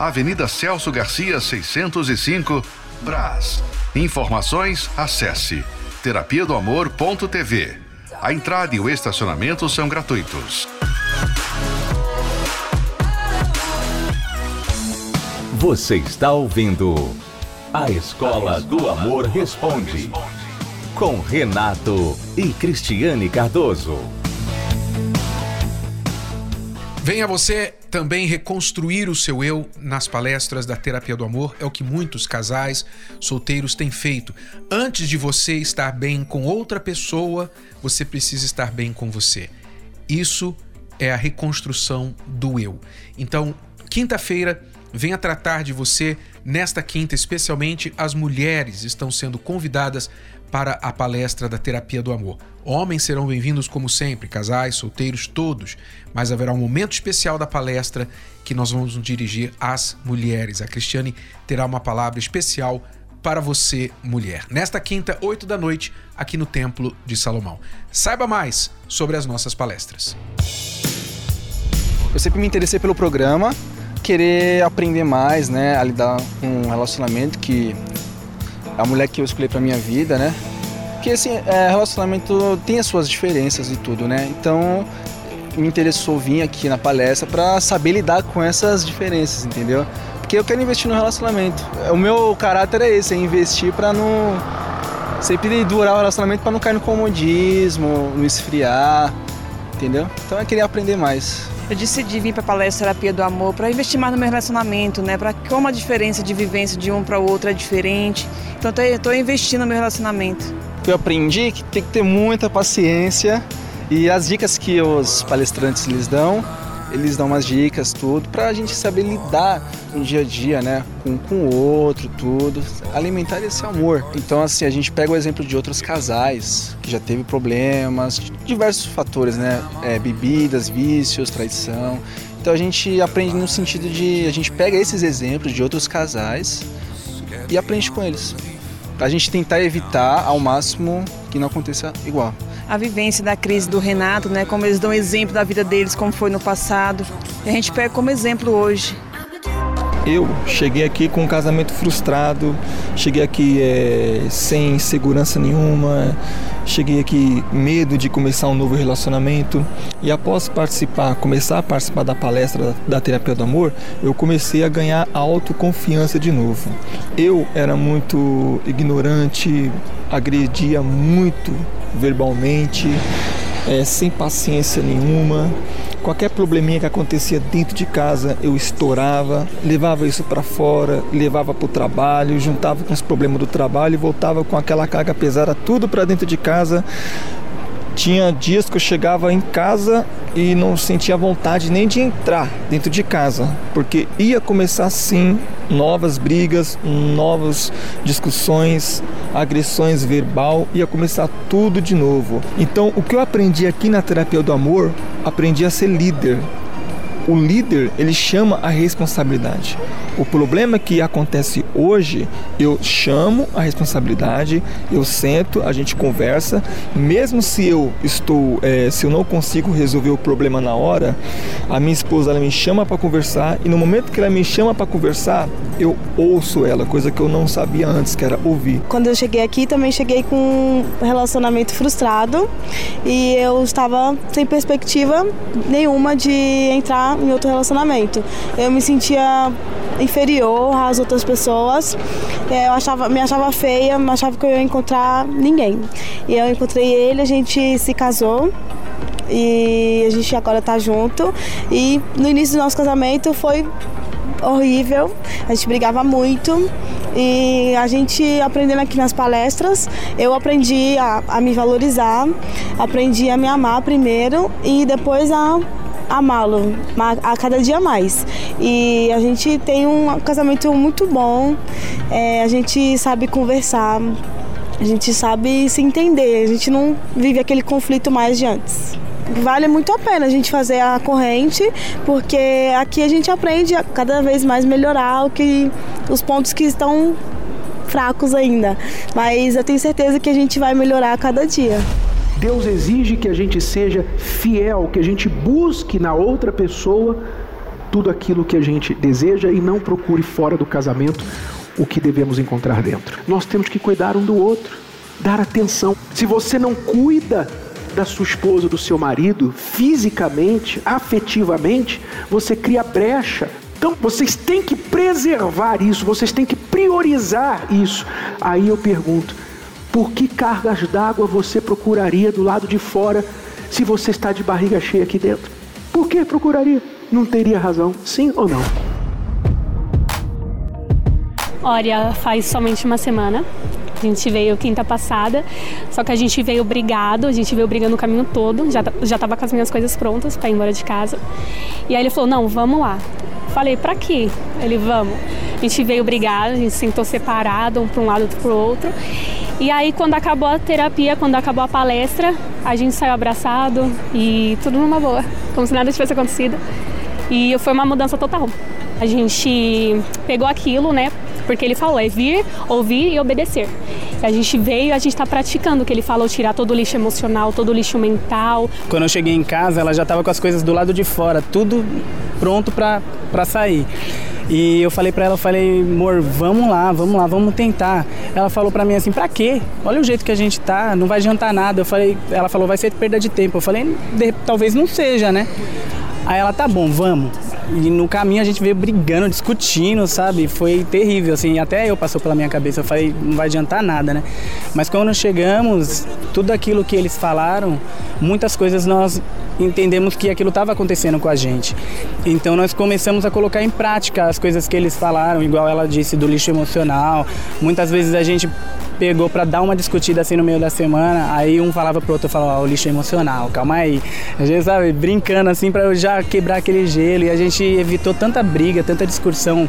Avenida 0.00 0.48
Celso 0.48 0.90
Garcia, 0.90 1.38
605, 1.38 2.64
Brás. 3.02 3.62
Informações, 3.94 4.88
acesse 4.96 5.62
terapia 6.02 6.46
do 6.46 6.56
amor.tv. 6.56 7.76
A 8.18 8.32
entrada 8.32 8.74
e 8.74 8.80
o 8.80 8.88
estacionamento 8.88 9.68
são 9.68 9.90
gratuitos. 9.90 10.66
Você 15.58 15.96
está 15.96 16.32
ouvindo 16.32 17.14
A 17.70 17.90
Escola 17.90 18.58
do 18.58 18.88
Amor 18.88 19.26
Responde 19.26 20.10
com 20.94 21.20
Renato 21.20 22.18
e 22.38 22.54
Cristiane 22.54 23.28
Cardoso. 23.28 24.19
Venha 27.02 27.26
você 27.26 27.72
também 27.90 28.26
reconstruir 28.26 29.08
o 29.08 29.14
seu 29.14 29.42
eu 29.42 29.66
nas 29.78 30.06
palestras 30.06 30.66
da 30.66 30.76
Terapia 30.76 31.16
do 31.16 31.24
Amor. 31.24 31.56
É 31.58 31.64
o 31.64 31.70
que 31.70 31.82
muitos 31.82 32.26
casais 32.26 32.84
solteiros 33.18 33.74
têm 33.74 33.90
feito. 33.90 34.34
Antes 34.70 35.08
de 35.08 35.16
você 35.16 35.54
estar 35.54 35.92
bem 35.92 36.22
com 36.22 36.42
outra 36.44 36.78
pessoa, 36.78 37.50
você 37.82 38.04
precisa 38.04 38.44
estar 38.44 38.70
bem 38.70 38.92
com 38.92 39.10
você. 39.10 39.48
Isso 40.06 40.54
é 40.98 41.10
a 41.10 41.16
reconstrução 41.16 42.14
do 42.26 42.60
eu. 42.60 42.78
Então, 43.16 43.54
quinta-feira, 43.88 44.62
venha 44.92 45.16
tratar 45.16 45.64
de 45.64 45.72
você. 45.72 46.18
Nesta 46.44 46.82
quinta, 46.82 47.14
especialmente, 47.14 47.94
as 47.96 48.12
mulheres 48.12 48.84
estão 48.84 49.10
sendo 49.10 49.38
convidadas 49.38 50.10
para 50.50 50.72
a 50.82 50.92
palestra 50.92 51.48
da 51.48 51.58
Terapia 51.58 52.02
do 52.02 52.12
Amor. 52.12 52.38
Homens 52.64 53.04
serão 53.04 53.26
bem-vindos 53.26 53.68
como 53.68 53.88
sempre, 53.88 54.28
casais, 54.28 54.74
solteiros, 54.74 55.26
todos, 55.26 55.76
mas 56.12 56.30
haverá 56.30 56.52
um 56.52 56.58
momento 56.58 56.92
especial 56.92 57.38
da 57.38 57.46
palestra 57.46 58.08
que 58.44 58.52
nós 58.52 58.70
vamos 58.70 58.96
nos 58.96 59.04
dirigir 59.04 59.52
às 59.60 59.96
mulheres. 60.04 60.60
A 60.60 60.66
Cristiane 60.66 61.14
terá 61.46 61.64
uma 61.64 61.80
palavra 61.80 62.18
especial 62.18 62.82
para 63.22 63.40
você, 63.40 63.90
mulher. 64.02 64.44
Nesta 64.50 64.80
quinta, 64.80 65.16
8 65.20 65.46
da 65.46 65.56
noite, 65.56 65.92
aqui 66.16 66.36
no 66.36 66.46
Templo 66.46 66.96
de 67.06 67.16
Salomão. 67.16 67.58
Saiba 67.92 68.26
mais 68.26 68.70
sobre 68.88 69.16
as 69.16 69.26
nossas 69.26 69.54
palestras. 69.54 70.16
Eu 72.12 72.18
sempre 72.18 72.40
me 72.40 72.46
interessei 72.46 72.80
pelo 72.80 72.94
programa, 72.94 73.54
querer 74.02 74.62
aprender 74.64 75.04
mais, 75.04 75.48
né, 75.48 75.76
a 75.76 75.84
lidar 75.84 76.20
com 76.40 76.46
um 76.46 76.68
relacionamento 76.68 77.38
que 77.38 77.74
a 78.80 78.84
mulher 78.84 79.08
que 79.08 79.20
eu 79.20 79.24
escolhi 79.24 79.48
para 79.48 79.60
minha 79.60 79.76
vida, 79.76 80.16
né? 80.16 80.34
Porque 80.94 81.10
assim, 81.10 81.40
é, 81.46 81.68
relacionamento 81.68 82.60
tem 82.66 82.78
as 82.78 82.86
suas 82.86 83.08
diferenças 83.08 83.70
e 83.70 83.76
tudo, 83.76 84.06
né? 84.06 84.28
Então 84.30 84.84
me 85.56 85.66
interessou 85.66 86.18
vir 86.18 86.42
aqui 86.42 86.68
na 86.68 86.78
palestra 86.78 87.26
para 87.26 87.60
saber 87.60 87.92
lidar 87.92 88.22
com 88.22 88.42
essas 88.42 88.84
diferenças, 88.84 89.44
entendeu? 89.44 89.86
Porque 90.20 90.38
eu 90.38 90.44
quero 90.44 90.62
investir 90.62 90.88
no 90.88 90.94
relacionamento. 90.94 91.64
O 91.92 91.96
meu 91.96 92.36
caráter 92.36 92.82
é 92.82 92.88
esse, 92.88 93.14
é 93.14 93.16
investir 93.16 93.72
para 93.72 93.92
não 93.92 94.36
sempre 95.20 95.64
durar 95.64 95.94
o 95.94 95.96
relacionamento 95.98 96.42
para 96.42 96.52
não 96.52 96.60
cair 96.60 96.74
no 96.74 96.80
comodismo, 96.80 98.12
no 98.16 98.24
esfriar, 98.24 99.12
entendeu? 99.74 100.06
Então 100.26 100.38
eu 100.38 100.46
queria 100.46 100.64
aprender 100.64 100.96
mais. 100.96 101.49
Eu 101.70 101.76
decidi 101.76 102.18
vir 102.18 102.32
para 102.32 102.42
a 102.42 102.44
palestra 102.44 102.88
Terapia 102.88 103.12
do 103.12 103.22
Amor 103.22 103.54
para 103.54 103.70
investir 103.70 103.98
mais 103.98 104.12
no 104.12 104.18
meu 104.18 104.28
relacionamento, 104.28 105.00
né? 105.02 105.16
Para 105.16 105.32
como 105.32 105.68
a 105.68 105.70
diferença 105.70 106.20
de 106.20 106.34
vivência 106.34 106.76
de 106.76 106.90
um 106.90 107.04
para 107.04 107.16
o 107.20 107.30
outro 107.30 107.48
é 107.48 107.52
diferente. 107.52 108.28
Então 108.58 108.72
eu 108.84 108.96
estou 108.96 109.14
investindo 109.14 109.60
no 109.60 109.68
meu 109.68 109.76
relacionamento. 109.76 110.52
Eu 110.84 110.96
aprendi 110.96 111.52
que 111.52 111.62
tem 111.62 111.80
que 111.80 111.90
ter 111.90 112.02
muita 112.02 112.50
paciência 112.50 113.40
e 113.88 114.10
as 114.10 114.26
dicas 114.26 114.58
que 114.58 114.82
os 114.82 115.22
palestrantes 115.22 115.84
lhes 115.84 116.08
dão, 116.08 116.44
eles 116.92 117.16
dão 117.16 117.26
umas 117.26 117.44
dicas, 117.44 117.92
tudo, 117.92 118.28
para 118.28 118.48
a 118.48 118.52
gente 118.52 118.74
saber 118.74 119.02
lidar 119.02 119.62
no 119.94 120.04
dia 120.04 120.20
a 120.20 120.24
dia, 120.24 120.62
né? 120.62 120.84
Com, 121.28 121.34
o 121.34 121.54
outro, 121.54 122.08
tudo. 122.18 122.62
Alimentar 122.94 123.40
esse 123.40 123.64
amor. 123.64 124.04
Então, 124.14 124.42
assim, 124.42 124.64
a 124.64 124.70
gente 124.70 124.90
pega 124.90 125.12
o 125.12 125.16
exemplo 125.16 125.44
de 125.44 125.56
outros 125.56 125.80
casais 125.80 126.76
que 126.82 126.90
já 126.90 127.00
teve 127.00 127.24
problemas, 127.24 128.20
diversos 128.44 128.86
fatores, 128.86 129.36
né? 129.36 129.62
É, 129.82 129.98
bebidas, 129.98 130.68
vícios, 130.68 131.30
traição. 131.30 131.98
Então 132.40 132.54
a 132.54 132.56
gente 132.56 133.00
aprende 133.02 133.34
no 133.34 133.46
sentido 133.46 133.88
de 133.88 134.26
a 134.26 134.32
gente 134.32 134.50
pega 134.50 134.74
esses 134.74 135.02
exemplos 135.02 135.52
de 135.52 135.62
outros 135.62 135.86
casais 135.86 136.64
e 137.50 137.58
aprende 137.58 137.90
com 137.90 138.02
eles. 138.02 138.34
Pra 138.96 139.10
gente 139.10 139.30
tentar 139.30 139.60
evitar 139.60 140.24
ao 140.24 140.40
máximo 140.40 141.04
que 141.30 141.38
não 141.38 141.48
aconteça 141.48 141.92
igual. 142.06 142.34
A 142.70 142.76
vivência 142.76 143.24
da 143.24 143.34
crise 143.34 143.68
do 143.68 143.80
Renato, 143.80 144.28
né? 144.28 144.44
Como 144.44 144.64
eles 144.64 144.78
dão 144.78 144.92
exemplo 144.92 145.34
da 145.34 145.42
vida 145.42 145.64
deles, 145.64 145.96
como 145.96 146.12
foi 146.12 146.30
no 146.30 146.38
passado. 146.38 147.04
E 147.44 147.48
a 147.48 147.52
gente 147.52 147.72
pega 147.72 147.92
como 147.92 148.10
exemplo 148.10 148.52
hoje. 148.52 148.96
Eu 150.06 150.26
cheguei 150.46 150.82
aqui 150.82 151.08
com 151.08 151.24
um 151.24 151.26
casamento 151.26 151.72
frustrado, 151.72 152.56
cheguei 152.96 153.22
aqui 153.22 153.60
é, 153.60 154.22
sem 154.30 154.78
segurança 154.78 155.38
nenhuma, 155.38 156.16
cheguei 156.64 157.00
aqui 157.00 157.44
medo 157.52 157.98
de 157.98 158.08
começar 158.08 158.48
um 158.48 158.54
novo 158.54 158.74
relacionamento 158.74 159.64
e 160.02 160.10
após 160.10 160.48
participar, 160.48 161.14
começar 161.16 161.58
a 161.58 161.62
participar 161.62 162.02
da 162.02 162.14
palestra 162.14 162.74
da 162.88 162.98
terapia 162.98 163.34
do 163.34 163.42
amor, 163.44 163.74
eu 164.02 164.14
comecei 164.14 164.64
a 164.64 164.68
ganhar 164.68 165.06
autoconfiança 165.12 166.18
de 166.18 166.32
novo. 166.32 166.70
Eu 167.18 167.46
era 167.54 167.76
muito 167.76 168.58
ignorante, 168.66 169.70
agredia 170.10 170.80
muito 170.80 171.54
verbalmente, 171.94 172.88
é, 173.68 173.84
sem 173.84 174.10
paciência 174.10 174.82
nenhuma 174.82 175.50
Qualquer 176.02 176.30
probleminha 176.30 176.80
que 176.80 176.86
acontecia 176.86 177.38
dentro 177.38 177.74
de 177.74 177.84
casa, 177.84 178.38
eu 178.42 178.56
estourava, 178.56 179.46
levava 179.62 180.06
isso 180.06 180.24
para 180.24 180.42
fora, 180.42 181.04
levava 181.12 181.52
para 181.52 181.66
o 181.66 181.68
trabalho, 181.68 182.40
juntava 182.40 182.82
com 182.82 182.94
os 182.94 183.02
problemas 183.02 183.38
do 183.38 183.46
trabalho 183.46 183.94
e 183.94 183.96
voltava 183.98 184.42
com 184.42 184.56
aquela 184.56 184.86
carga 184.86 185.12
pesada 185.12 185.54
tudo 185.54 185.86
para 185.86 186.06
dentro 186.06 186.24
de 186.24 186.38
casa. 186.38 186.82
Tinha 188.00 188.32
dias 188.32 188.66
que 188.66 188.78
eu 188.78 188.80
chegava 188.80 189.30
em 189.30 189.42
casa 189.42 190.06
e 190.34 190.54
não 190.54 190.74
sentia 190.74 191.18
vontade 191.18 191.70
nem 191.70 191.86
de 191.86 192.00
entrar 192.00 192.48
dentro 192.70 192.88
de 192.88 193.02
casa, 193.02 193.54
porque 193.74 194.08
ia 194.18 194.40
começar 194.40 194.88
sim 194.88 195.38
novas 195.68 196.16
brigas, 196.16 196.78
novas 196.82 197.70
discussões, 198.02 199.02
agressões 199.34 200.02
verbal, 200.02 200.66
ia 200.72 200.86
começar 200.86 201.28
tudo 201.50 201.78
de 201.78 201.94
novo. 201.94 202.40
Então, 202.56 202.90
o 202.96 203.02
que 203.02 203.14
eu 203.14 203.20
aprendi 203.20 203.66
aqui 203.66 203.90
na 203.90 204.00
terapia 204.00 204.42
do 204.42 204.50
amor, 204.50 204.90
aprendi 205.22 205.66
a 205.66 205.68
ser 205.68 205.88
líder. 205.88 206.38
O 207.28 207.36
líder, 207.36 207.90
ele 207.98 208.12
chama 208.12 208.58
a 208.62 208.68
responsabilidade. 208.68 209.78
O 210.18 210.24
problema 210.24 210.78
que 210.78 211.00
acontece 211.00 211.64
hoje, 211.74 212.28
eu 212.58 212.78
chamo 212.82 213.48
a 213.54 213.60
responsabilidade, 213.60 214.62
eu 214.90 215.04
sento, 215.04 215.62
a 215.62 215.72
gente 215.72 215.94
conversa, 215.94 216.62
mesmo 216.94 217.40
se 217.40 217.66
eu 217.66 217.92
estou, 218.02 218.58
é, 218.62 218.90
se 218.90 219.06
eu 219.06 219.10
não 219.10 219.24
consigo 219.24 219.70
resolver 219.70 220.10
o 220.10 220.18
problema 220.18 220.60
na 220.60 220.74
hora, 220.74 221.16
a 221.68 221.78
minha 221.78 221.92
esposa 221.92 222.30
ela 222.30 222.40
me 222.40 222.50
chama 222.50 222.84
para 222.84 222.98
conversar 222.98 223.58
e 223.64 223.68
no 223.68 223.78
momento 223.78 224.10
que 224.10 224.20
ela 224.20 224.28
me 224.28 224.44
chama 224.44 224.74
para 224.74 224.86
conversar, 224.86 225.48
eu 225.78 225.96
ouço 226.16 226.66
ela, 226.66 226.84
coisa 226.84 227.10
que 227.10 227.20
eu 227.20 227.28
não 227.28 227.46
sabia 227.46 227.88
antes, 227.88 228.14
que 228.14 228.24
era 228.24 228.38
ouvir. 228.44 228.82
Quando 228.88 229.06
eu 229.06 229.14
cheguei 229.14 229.42
aqui, 229.42 229.66
também 229.66 229.92
cheguei 229.92 230.22
com 230.22 230.84
um 231.00 231.04
relacionamento 231.04 231.72
frustrado 231.72 232.48
e 233.04 233.34
eu 233.36 233.62
estava 233.62 234.16
sem 234.32 234.44
perspectiva 234.44 235.26
nenhuma 235.68 236.14
de 236.14 236.30
entrar 236.30 237.09
em 237.18 237.32
outro 237.32 237.48
relacionamento. 237.48 238.22
Eu 238.56 238.70
me 238.70 238.80
sentia 238.80 239.52
inferior 239.98 240.74
às 240.74 240.98
outras 240.98 241.24
pessoas. 241.24 241.96
É, 242.50 242.68
eu 242.68 242.72
achava, 242.72 243.08
me 243.08 243.20
achava 243.20 243.50
feia, 243.52 243.98
me 243.98 244.10
achava 244.10 244.36
que 244.36 244.44
eu 244.44 244.50
ia 244.50 244.62
encontrar 244.62 245.26
ninguém. 245.26 245.80
E 246.28 246.36
eu 246.36 246.48
encontrei 246.48 246.92
ele, 246.92 247.20
a 247.20 247.24
gente 247.24 247.78
se 247.78 247.94
casou 247.94 248.52
e 249.28 250.04
a 250.06 250.10
gente 250.10 250.34
agora 250.34 250.60
tá 250.60 250.78
junto. 250.78 251.32
E 251.70 252.00
no 252.16 252.28
início 252.28 252.56
do 252.56 252.62
nosso 252.62 252.76
casamento 252.76 253.32
foi 253.32 253.66
horrível, 254.42 255.14
a 255.48 255.54
gente 255.54 255.68
brigava 255.68 256.02
muito 256.02 256.70
e 257.14 257.74
a 257.76 257.86
gente 257.86 258.40
aprendendo 258.40 258.80
aqui 258.80 258.96
nas 258.96 259.12
palestras, 259.12 259.88
eu 260.18 260.32
aprendi 260.32 260.96
a, 260.98 261.22
a 261.28 261.40
me 261.40 261.52
valorizar, 261.52 262.26
aprendi 262.78 263.28
a 263.28 263.36
me 263.36 263.46
amar 263.46 263.82
primeiro 263.82 264.50
e 264.64 264.86
depois 264.86 265.30
a 265.30 265.60
amá-lo 266.10 266.74
a 267.22 267.36
cada 267.36 267.60
dia 267.60 267.80
mais. 267.80 268.26
E 268.58 269.10
a 269.12 269.20
gente 269.20 269.58
tem 269.58 269.86
um 269.86 270.18
casamento 270.20 270.72
muito 270.74 271.06
bom, 271.06 271.56
é, 272.10 272.42
a 272.42 272.48
gente 272.48 272.98
sabe 272.98 273.28
conversar, 273.28 274.00
a 274.80 274.84
gente 274.84 275.14
sabe 275.14 275.68
se 275.68 275.80
entender, 275.80 276.44
a 276.44 276.46
gente 276.48 276.70
não 276.70 276.96
vive 277.14 277.38
aquele 277.38 277.62
conflito 277.62 278.10
mais 278.10 278.36
de 278.36 278.46
antes. 278.46 278.98
Vale 279.42 279.68
muito 279.68 279.92
a 279.92 279.98
pena 279.98 280.26
a 280.26 280.28
gente 280.28 280.50
fazer 280.50 280.80
a 280.80 280.98
corrente, 280.98 281.62
porque 282.04 282.72
aqui 282.76 283.00
a 283.00 283.08
gente 283.08 283.30
aprende 283.30 283.76
a 283.76 283.84
cada 283.84 284.20
vez 284.22 284.44
mais 284.44 284.64
melhorar 284.64 285.26
o 285.26 285.30
que, 285.30 285.70
os 286.10 286.20
pontos 286.20 286.52
que 286.52 286.64
estão 286.64 287.14
fracos 287.86 288.34
ainda. 288.34 288.76
Mas 289.14 289.54
eu 289.54 289.62
tenho 289.62 289.78
certeza 289.78 290.18
que 290.18 290.28
a 290.28 290.34
gente 290.34 290.58
vai 290.58 290.74
melhorar 290.74 291.12
a 291.12 291.18
cada 291.18 291.46
dia. 291.46 291.78
Deus 292.40 292.64
exige 292.64 293.18
que 293.18 293.28
a 293.28 293.34
gente 293.34 293.60
seja 293.60 294.02
fiel, 294.16 294.88
que 294.90 294.98
a 294.98 295.04
gente 295.04 295.28
busque 295.28 295.98
na 295.98 296.14
outra 296.14 296.50
pessoa 296.50 297.22
tudo 297.92 298.08
aquilo 298.08 298.46
que 298.46 298.56
a 298.56 298.62
gente 298.62 298.94
deseja 298.94 299.52
e 299.52 299.60
não 299.60 299.78
procure 299.78 300.22
fora 300.22 300.56
do 300.56 300.64
casamento 300.64 301.22
o 301.76 301.84
que 301.84 302.00
devemos 302.00 302.38
encontrar 302.38 302.82
dentro. 302.82 303.18
Nós 303.28 303.44
temos 303.44 303.68
que 303.68 303.78
cuidar 303.78 304.16
um 304.16 304.24
do 304.24 304.34
outro, 304.34 304.74
dar 305.20 305.38
atenção. 305.38 305.94
Se 306.14 306.24
você 306.24 306.58
não 306.58 306.74
cuida 306.74 307.46
da 307.94 308.06
sua 308.06 308.24
esposa, 308.24 308.70
do 308.70 308.78
seu 308.78 308.96
marido, 308.96 309.52
fisicamente, 309.54 310.80
afetivamente, 310.82 312.00
você 312.30 312.56
cria 312.56 312.82
brecha. 312.82 313.50
Então 313.76 313.94
vocês 314.00 314.34
têm 314.34 314.62
que 314.62 314.76
preservar 314.76 315.82
isso, 315.82 316.06
vocês 316.06 316.32
têm 316.32 316.46
que 316.46 316.56
priorizar 316.56 317.66
isso. 317.70 318.06
Aí 318.40 318.68
eu 318.68 318.78
pergunto: 318.78 319.34
por 319.92 320.12
que 320.12 320.28
cargas 320.28 320.86
d'água 320.88 321.26
você 321.26 321.60
procuraria 321.60 322.30
do 322.30 322.42
lado 322.42 322.66
de 322.66 322.78
fora 322.78 323.24
se 323.70 323.84
você 323.84 324.10
está 324.10 324.32
de 324.32 324.42
barriga 324.42 324.80
cheia 324.80 325.04
aqui 325.04 325.18
dentro? 325.18 325.50
Por 325.92 326.08
que 326.08 326.24
procuraria? 326.24 326.80
Não 327.10 327.26
teria 327.26 327.58
razão, 327.58 327.92
sim 328.04 328.32
ou 328.36 328.48
não? 328.48 328.62
Olha, 331.62 332.12
faz 332.12 332.46
somente 332.46 332.86
uma 332.86 332.96
semana. 332.96 333.44
A 333.96 334.06
gente 334.06 334.30
veio 334.30 334.56
quinta 334.56 334.82
passada, 334.82 335.44
só 335.90 336.02
que 336.02 336.10
a 336.10 336.16
gente 336.16 336.42
veio 336.42 336.64
brigado, 336.64 337.26
a 337.26 337.32
gente 337.32 337.54
veio 337.54 337.68
brigando 337.68 337.94
o 337.94 337.98
caminho 337.98 338.26
todo, 338.32 338.70
já, 338.70 338.82
já 339.02 339.18
tava 339.18 339.36
com 339.36 339.44
as 339.44 339.52
minhas 339.52 339.70
coisas 339.70 339.94
prontas 339.94 340.38
para 340.38 340.48
ir 340.48 340.54
embora 340.54 340.72
de 340.72 340.82
casa. 340.82 341.18
E 341.86 341.94
aí 341.94 342.00
ele 342.00 342.08
falou: 342.08 342.30
Não, 342.30 342.48
vamos 342.48 342.80
lá. 342.80 342.98
Falei: 343.48 343.76
Pra 343.76 343.94
quê? 343.94 344.30
Ele: 344.62 344.78
Vamos. 344.78 345.12
A 345.58 345.60
gente 345.60 345.84
veio 345.84 346.02
brigado, 346.02 346.54
a 346.54 346.56
gente 346.56 346.70
sentou 346.70 347.04
separado, 347.04 347.82
um 347.82 347.86
para 347.86 348.00
um 348.00 348.06
lado, 348.06 348.22
outro 348.22 348.40
para 348.40 348.50
o 348.50 348.56
outro. 348.56 348.90
E 349.60 349.70
aí, 349.70 349.92
quando 349.92 350.14
acabou 350.14 350.48
a 350.48 350.58
terapia, 350.58 351.14
quando 351.14 351.34
acabou 351.34 351.62
a 351.62 351.68
palestra, 351.68 352.34
a 352.64 352.74
gente 352.74 352.94
saiu 352.94 353.12
abraçado 353.12 353.92
e 354.14 354.56
tudo 354.62 354.78
numa 354.78 354.98
boa, 354.98 355.22
como 355.54 355.66
se 355.66 355.74
nada 355.74 355.92
tivesse 355.92 356.14
acontecido. 356.14 356.56
E 357.30 357.54
foi 357.58 357.74
uma 357.74 357.84
mudança 357.84 358.16
total. 358.16 358.48
A 358.98 359.04
gente 359.04 360.00
pegou 360.26 360.48
aquilo, 360.48 360.94
né? 360.94 361.12
Porque 361.46 361.62
ele 361.62 361.74
falou, 361.74 362.00
é 362.00 362.08
vir, 362.08 362.42
ouvir 362.68 363.12
e 363.12 363.20
obedecer. 363.20 363.68
A 364.22 364.32
gente 364.32 364.56
veio, 364.56 364.94
a 364.94 364.98
gente 364.98 365.12
está 365.12 365.26
praticando 365.26 365.82
o 365.82 365.86
que 365.86 365.92
ele 365.92 366.02
falou, 366.02 366.26
tirar 366.26 366.54
todo 366.54 366.70
o 366.70 366.74
lixo 366.74 366.96
emocional, 366.96 367.52
todo 367.52 367.68
o 367.68 367.72
lixo 367.72 367.98
mental. 367.98 368.68
Quando 368.88 369.02
eu 369.02 369.08
cheguei 369.10 369.34
em 369.34 369.44
casa, 369.44 369.80
ela 369.80 369.92
já 369.92 370.04
estava 370.04 370.24
com 370.24 370.30
as 370.30 370.40
coisas 370.40 370.62
do 370.62 370.72
lado 370.72 370.94
de 370.94 371.04
fora, 371.04 371.42
tudo 371.42 371.84
pronto 372.38 372.72
para 372.72 373.44
sair. 373.44 373.84
E 374.50 374.82
eu 374.82 374.90
falei 374.90 375.12
para 375.12 375.26
ela, 375.26 375.36
falei, 375.36 375.80
amor, 375.80 376.20
vamos 376.20 376.68
lá, 376.68 376.90
vamos 376.90 377.14
lá, 377.14 377.24
vamos 377.28 377.54
tentar. 377.54 378.04
Ela 378.34 378.50
falou 378.50 378.72
para 378.72 378.84
mim 378.84 378.96
assim, 378.96 379.12
pra 379.12 379.28
quê? 379.28 379.62
Olha 379.84 380.00
o 380.00 380.04
jeito 380.04 380.24
que 380.24 380.32
a 380.32 380.34
gente 380.34 380.58
tá, 380.58 380.96
não 380.96 381.06
vai 381.06 381.18
adiantar 381.18 381.54
nada. 381.54 381.82
Eu 381.82 381.84
falei, 381.84 382.18
ela 382.32 382.48
falou, 382.48 382.66
vai 382.66 382.76
ser 382.76 382.92
perda 382.92 383.20
de 383.20 383.28
tempo. 383.28 383.58
Eu 383.58 383.60
falei, 383.60 383.96
talvez 384.44 384.74
não 384.74 384.88
seja, 384.88 385.30
né? 385.30 385.46
Aí 386.26 386.40
ela, 386.40 386.52
tá 386.52 386.66
bom, 386.66 386.90
vamos. 386.90 387.30
E 387.72 387.88
no 387.88 388.08
caminho 388.08 388.42
a 388.42 388.44
gente 388.44 388.60
veio 388.60 388.74
brigando, 388.74 389.28
discutindo, 389.28 390.04
sabe? 390.08 390.48
Foi 390.48 390.84
terrível, 390.90 391.34
assim. 391.34 391.60
Até 391.60 391.88
eu 391.88 391.96
passou 391.96 392.20
pela 392.20 392.34
minha 392.34 392.48
cabeça. 392.48 392.80
Eu 392.80 392.84
falei, 392.84 393.14
não 393.22 393.36
vai 393.36 393.46
adiantar 393.46 393.84
nada, 393.84 394.12
né? 394.12 394.22
Mas 394.74 394.88
quando 394.88 395.14
chegamos, 395.14 396.04
tudo 396.34 396.52
aquilo 396.52 396.84
que 396.84 396.96
eles 396.96 397.16
falaram, 397.16 397.80
muitas 398.20 398.56
coisas 398.56 398.84
nós 398.84 399.22
entendemos 399.64 400.16
que 400.16 400.30
aquilo 400.30 400.48
estava 400.48 400.72
acontecendo 400.72 401.18
com 401.18 401.28
a 401.28 401.36
gente. 401.36 401.76
Então 402.24 402.56
nós 402.56 402.72
começamos 402.72 403.24
a 403.24 403.30
colocar 403.30 403.62
em 403.62 403.70
prática 403.70 404.26
as 404.26 404.38
coisas 404.38 404.66
que 404.66 404.76
eles 404.76 404.96
falaram, 404.96 405.42
igual 405.42 405.68
ela 405.68 405.86
disse 405.86 406.16
do 406.16 406.26
lixo 406.26 406.50
emocional. 406.50 407.26
Muitas 407.60 407.90
vezes 407.90 408.14
a 408.14 408.22
gente 408.22 408.48
pegou 408.98 409.30
para 409.30 409.44
dar 409.44 409.62
uma 409.62 409.74
discutida 409.74 410.20
assim 410.20 410.36
no 410.36 410.44
meio 410.44 410.60
da 410.60 410.68
semana, 410.68 411.34
aí 411.34 411.58
um 411.58 411.72
falava 411.72 412.02
pro 412.02 412.12
outro, 412.12 412.28
falava, 412.28 412.60
ó, 412.60 412.62
o 412.62 412.66
lixo 412.66 412.86
emocional, 412.88 413.48
calma 413.50 413.76
aí. 413.76 414.02
A 414.38 414.44
gente, 414.44 414.62
sabe, 414.62 414.92
brincando 414.92 415.48
assim 415.48 415.72
para 415.72 415.84
eu 415.84 415.94
já 415.94 416.22
quebrar 416.22 416.56
aquele 416.56 416.86
gelo 416.86 417.24
e 417.24 417.30
a 417.30 417.36
gente 417.36 417.64
evitou 417.64 418.12
tanta 418.12 418.42
briga, 418.42 418.82
tanta 418.82 419.06
discussão 419.06 419.68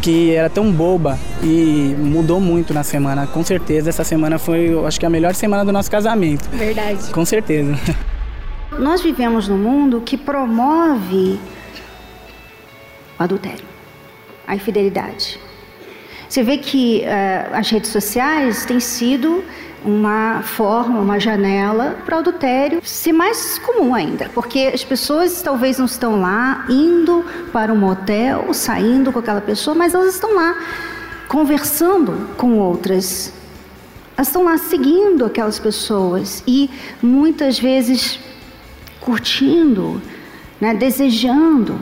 que 0.00 0.34
era 0.34 0.50
tão 0.50 0.72
boba 0.72 1.18
e 1.42 1.94
mudou 1.98 2.40
muito 2.40 2.74
na 2.74 2.82
semana. 2.82 3.26
Com 3.26 3.44
certeza 3.44 3.90
essa 3.90 4.02
semana 4.02 4.38
foi, 4.38 4.72
eu 4.72 4.86
acho 4.86 4.98
que 4.98 5.06
a 5.06 5.10
melhor 5.10 5.34
semana 5.34 5.64
do 5.64 5.70
nosso 5.70 5.90
casamento. 5.90 6.48
Verdade. 6.50 7.10
Com 7.12 7.24
certeza. 7.24 7.78
Nós 8.78 9.02
vivemos 9.02 9.48
num 9.48 9.58
mundo 9.58 10.00
que 10.00 10.16
promove 10.16 11.38
o 13.18 13.22
adultério, 13.22 13.64
a 14.46 14.54
infidelidade. 14.54 15.38
Você 16.28 16.42
vê 16.42 16.56
que 16.56 17.02
uh, 17.02 17.54
as 17.54 17.68
redes 17.68 17.90
sociais 17.90 18.64
têm 18.64 18.80
sido 18.80 19.44
uma 19.84 20.42
forma, 20.42 21.00
uma 21.00 21.20
janela 21.20 21.98
para 22.06 22.16
o 22.16 22.18
adultério 22.20 22.80
ser 22.82 23.12
mais 23.12 23.58
comum 23.58 23.94
ainda, 23.94 24.30
porque 24.32 24.70
as 24.72 24.82
pessoas 24.82 25.42
talvez 25.42 25.78
não 25.78 25.86
estão 25.86 26.20
lá 26.20 26.64
indo 26.70 27.24
para 27.52 27.72
um 27.72 27.76
motel, 27.76 28.54
saindo 28.54 29.12
com 29.12 29.18
aquela 29.18 29.40
pessoa, 29.40 29.74
mas 29.74 29.92
elas 29.92 30.14
estão 30.14 30.34
lá 30.34 30.56
conversando 31.28 32.30
com 32.36 32.58
outras. 32.58 33.32
Elas 34.16 34.28
estão 34.28 34.44
lá 34.44 34.56
seguindo 34.56 35.26
aquelas 35.26 35.58
pessoas 35.58 36.42
e 36.46 36.70
muitas 37.02 37.58
vezes 37.58 38.18
curtindo, 39.02 40.00
né, 40.60 40.72
desejando. 40.74 41.78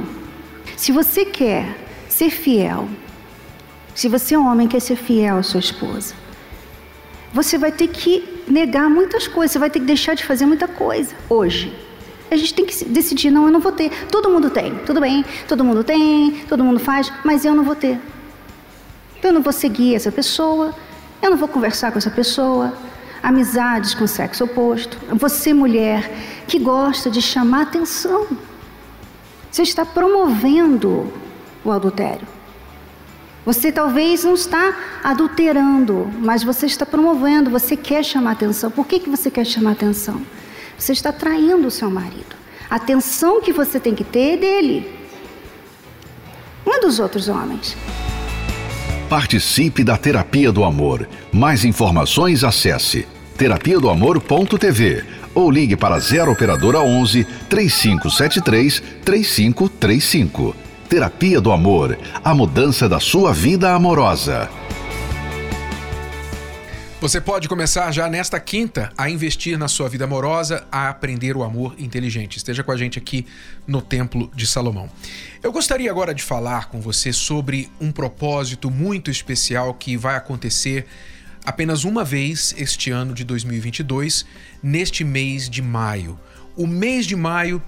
Se 0.77 0.91
você 0.91 1.25
quer 1.25 1.77
ser 2.09 2.31
fiel 2.31 2.89
se 3.95 4.09
você 4.09 4.35
é 4.35 4.39
um 4.39 4.51
homem 4.51 4.67
quer 4.67 4.81
ser 4.81 4.97
fiel 4.97 5.37
à 5.37 5.43
sua 5.43 5.61
esposa, 5.61 6.15
você 7.35 7.59
vai 7.59 7.71
ter 7.71 7.89
que 7.89 8.43
negar 8.49 8.89
muitas 8.89 9.29
coisas, 9.29 9.53
você 9.53 9.59
vai 9.59 9.71
ter 9.71 9.81
que 9.81 9.85
deixar 9.85 10.15
de 10.15 10.25
fazer 10.25 10.47
muita 10.47 10.67
coisa 10.67 11.15
hoje. 11.29 11.71
A 12.31 12.37
gente 12.37 12.55
tem 12.55 12.65
que 12.65 12.85
decidir, 12.87 13.31
não, 13.31 13.45
eu 13.45 13.51
não 13.51 13.61
vou 13.61 13.73
ter. 13.73 13.91
Todo 14.07 14.31
mundo 14.31 14.49
tem, 14.51 14.75
tudo 14.87 15.01
bem, 15.01 15.25
todo 15.47 15.65
mundo 15.65 15.85
tem, 15.85 16.45
todo 16.49 16.65
mundo 16.65 16.79
faz, 16.81 17.13
mas 17.25 17.45
eu 17.45 17.55
não 17.55 17.65
vou 17.65 17.75
ter. 17.75 18.01
Eu 19.23 19.33
não 19.33 19.43
vou 19.43 19.53
seguir 19.53 19.97
essa 19.97 20.11
pessoa, 20.11 20.75
eu 21.21 21.31
não 21.31 21.37
vou 21.37 21.49
conversar 21.49 21.93
com 21.93 21.99
essa 21.99 22.11
pessoa. 22.11 22.73
Amizades 23.23 23.93
com 23.93 24.07
sexo 24.07 24.45
oposto. 24.45 24.97
Você, 25.13 25.53
mulher, 25.53 26.11
que 26.51 26.59
gosta 26.59 27.09
de 27.09 27.23
chamar 27.23 27.63
atenção. 27.63 28.27
Você 29.49 29.63
está 29.63 29.87
promovendo 29.87 31.07
o 31.65 31.71
adultério. 31.71 32.27
Você 33.47 33.71
talvez 33.71 34.25
não 34.25 34.35
está 34.35 34.77
adulterando, 35.03 36.11
mas 36.19 36.43
você 36.43 36.67
está 36.67 36.85
promovendo, 36.85 37.51
você 37.51 37.77
quer 37.77 38.05
chamar 38.05 38.33
atenção. 38.33 38.69
Por 38.69 38.85
que, 38.85 38.99
que 38.99 39.09
você 39.09 39.31
quer 39.31 39.47
chamar 39.47 39.73
atenção? 39.73 40.21
Você 40.77 40.93
está 40.93 41.13
traindo 41.13 41.69
o 41.69 41.71
seu 41.71 41.89
marido. 41.89 42.35
A 42.69 42.75
atenção 42.75 43.41
que 43.41 43.53
você 43.53 43.79
tem 43.79 43.95
que 43.95 44.05
ter 44.05 44.35
é 44.35 44.37
dele, 44.37 44.93
não 46.67 46.75
é 46.75 46.81
dos 46.81 46.99
outros 46.99 47.29
homens. 47.29 47.77
Participe 49.09 49.85
da 49.85 49.97
Terapia 49.97 50.51
do 50.51 50.65
Amor. 50.65 51.09
Mais 51.33 51.65
informações 51.65 52.43
acesse 52.45 53.07
terapia 53.37 53.81
do 53.81 53.89
amor.tv 53.89 55.20
ou 55.35 55.51
ligue 55.51 55.77
para 55.77 55.99
0 55.99 56.33
operadora 56.33 56.81
11 56.81 57.25
3573 57.49 58.83
3535. 59.05 60.55
Terapia 60.89 61.41
do 61.41 61.53
Amor, 61.53 61.97
a 62.25 62.35
mudança 62.35 62.89
da 62.89 62.99
sua 62.99 63.33
vida 63.33 63.73
amorosa. 63.73 64.51
Você 67.01 67.19
pode 67.19 67.49
começar 67.49 67.91
já 67.93 68.11
nesta 68.11 68.39
quinta 68.39 68.93
a 68.95 69.09
investir 69.09 69.57
na 69.57 69.69
sua 69.69 69.89
vida 69.89 70.05
amorosa, 70.05 70.67
a 70.71 70.91
aprender 70.91 71.35
o 71.35 71.43
amor 71.43 71.75
inteligente. 71.79 72.37
Esteja 72.37 72.63
com 72.63 72.71
a 72.71 72.77
gente 72.77 72.99
aqui 72.99 73.25
no 73.67 73.81
Templo 73.81 74.31
de 74.35 74.47
Salomão. 74.47 74.87
Eu 75.43 75.51
gostaria 75.51 75.91
agora 75.91 76.13
de 76.13 76.23
falar 76.23 76.69
com 76.69 76.79
você 76.79 77.11
sobre 77.11 77.71
um 77.81 77.91
propósito 77.91 78.71
muito 78.71 79.11
especial 79.11 79.73
que 79.73 79.97
vai 79.97 80.15
acontecer 80.15 80.87
apenas 81.51 81.83
uma 81.83 82.05
vez 82.05 82.55
este 82.57 82.93
ano 82.93 83.13
de 83.13 83.25
2022, 83.25 84.25
neste 84.63 85.03
mês 85.03 85.51
de 85.51 85.61
maio. 85.61 86.17
O 86.57 86.65
mês 86.65 87.07
de 87.07 87.17
maio 87.17 87.61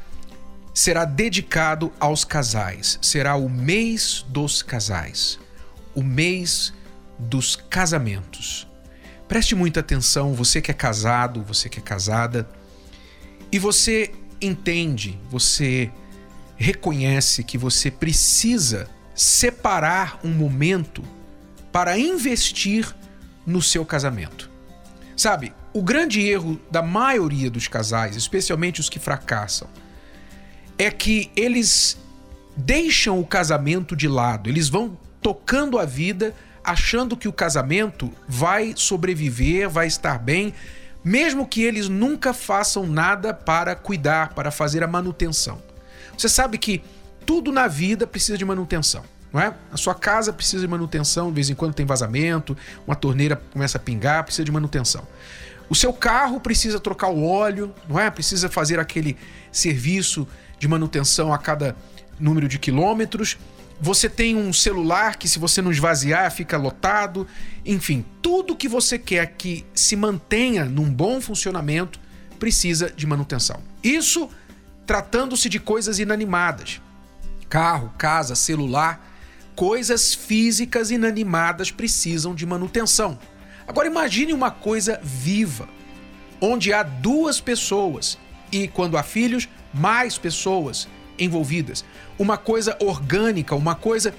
será 0.72 1.04
dedicado 1.04 1.92
aos 1.98 2.24
casais, 2.24 2.96
será 3.02 3.34
o 3.34 3.48
mês 3.48 4.24
dos 4.28 4.62
casais, 4.62 5.36
o 5.96 6.02
mês 6.02 6.72
dos 7.18 7.56
casamentos. 7.56 8.68
Preste 9.26 9.56
muita 9.56 9.80
atenção, 9.80 10.32
você 10.32 10.60
que 10.60 10.70
é 10.70 10.74
casado, 10.74 11.42
você 11.42 11.68
que 11.68 11.80
é 11.80 11.82
casada, 11.82 12.48
e 13.50 13.58
você 13.58 14.12
entende, 14.40 15.18
você 15.28 15.90
reconhece 16.56 17.42
que 17.42 17.58
você 17.58 17.90
precisa 17.90 18.88
separar 19.12 20.20
um 20.22 20.30
momento 20.30 21.02
para 21.72 21.98
investir 21.98 22.94
no 23.46 23.60
seu 23.60 23.84
casamento. 23.84 24.50
Sabe, 25.16 25.52
o 25.72 25.82
grande 25.82 26.20
erro 26.20 26.60
da 26.70 26.82
maioria 26.82 27.50
dos 27.50 27.68
casais, 27.68 28.16
especialmente 28.16 28.80
os 28.80 28.88
que 28.88 28.98
fracassam, 28.98 29.68
é 30.78 30.90
que 30.90 31.30
eles 31.36 31.98
deixam 32.56 33.20
o 33.20 33.26
casamento 33.26 33.94
de 33.94 34.08
lado, 34.08 34.48
eles 34.48 34.68
vão 34.68 34.98
tocando 35.20 35.78
a 35.78 35.84
vida 35.84 36.34
achando 36.64 37.16
que 37.16 37.28
o 37.28 37.32
casamento 37.32 38.12
vai 38.28 38.72
sobreviver, 38.76 39.68
vai 39.68 39.86
estar 39.86 40.18
bem, 40.18 40.54
mesmo 41.04 41.46
que 41.46 41.62
eles 41.62 41.88
nunca 41.88 42.32
façam 42.32 42.86
nada 42.86 43.34
para 43.34 43.74
cuidar, 43.74 44.34
para 44.34 44.50
fazer 44.50 44.82
a 44.84 44.86
manutenção. 44.86 45.60
Você 46.16 46.28
sabe 46.28 46.58
que 46.58 46.82
tudo 47.26 47.50
na 47.50 47.66
vida 47.66 48.06
precisa 48.06 48.38
de 48.38 48.44
manutenção 48.44 49.04
não 49.32 49.40
é? 49.40 49.54
A 49.72 49.76
sua 49.76 49.94
casa 49.94 50.32
precisa 50.32 50.60
de 50.60 50.68
manutenção, 50.68 51.28
de 51.28 51.34
vez 51.34 51.48
em 51.48 51.54
quando 51.54 51.72
tem 51.72 51.86
vazamento, 51.86 52.56
uma 52.86 52.94
torneira 52.94 53.36
começa 53.52 53.78
a 53.78 53.80
pingar, 53.80 54.24
precisa 54.24 54.44
de 54.44 54.52
manutenção. 54.52 55.06
O 55.68 55.74
seu 55.74 55.92
carro 55.92 56.38
precisa 56.38 56.78
trocar 56.78 57.08
o 57.08 57.24
óleo, 57.24 57.74
não 57.88 57.98
é? 57.98 58.10
Precisa 58.10 58.48
fazer 58.48 58.78
aquele 58.78 59.16
serviço 59.50 60.28
de 60.58 60.68
manutenção 60.68 61.32
a 61.32 61.38
cada 61.38 61.74
número 62.20 62.46
de 62.46 62.58
quilômetros. 62.58 63.38
Você 63.80 64.08
tem 64.08 64.36
um 64.36 64.52
celular 64.52 65.16
que, 65.16 65.26
se 65.26 65.38
você 65.38 65.62
não 65.62 65.72
esvaziar, 65.72 66.30
fica 66.30 66.58
lotado. 66.58 67.26
Enfim, 67.64 68.04
tudo 68.20 68.54
que 68.54 68.68
você 68.68 68.98
quer 68.98 69.34
que 69.38 69.64
se 69.74 69.96
mantenha 69.96 70.66
num 70.66 70.92
bom 70.92 71.22
funcionamento 71.22 71.98
precisa 72.38 72.92
de 72.94 73.06
manutenção. 73.06 73.60
Isso 73.82 74.28
tratando-se 74.86 75.48
de 75.48 75.58
coisas 75.58 75.98
inanimadas: 75.98 76.82
carro, 77.48 77.92
casa, 77.96 78.34
celular 78.34 79.11
coisas 79.54 80.14
físicas 80.14 80.90
inanimadas 80.90 81.70
precisam 81.70 82.34
de 82.34 82.46
manutenção. 82.46 83.18
Agora 83.66 83.86
imagine 83.86 84.32
uma 84.32 84.50
coisa 84.50 85.00
viva, 85.02 85.68
onde 86.40 86.72
há 86.72 86.82
duas 86.82 87.40
pessoas 87.40 88.18
e 88.50 88.68
quando 88.68 88.98
há 88.98 89.02
filhos, 89.02 89.48
mais 89.72 90.18
pessoas 90.18 90.86
envolvidas. 91.18 91.84
Uma 92.18 92.36
coisa 92.36 92.76
orgânica, 92.80 93.54
uma 93.54 93.74
coisa 93.74 94.14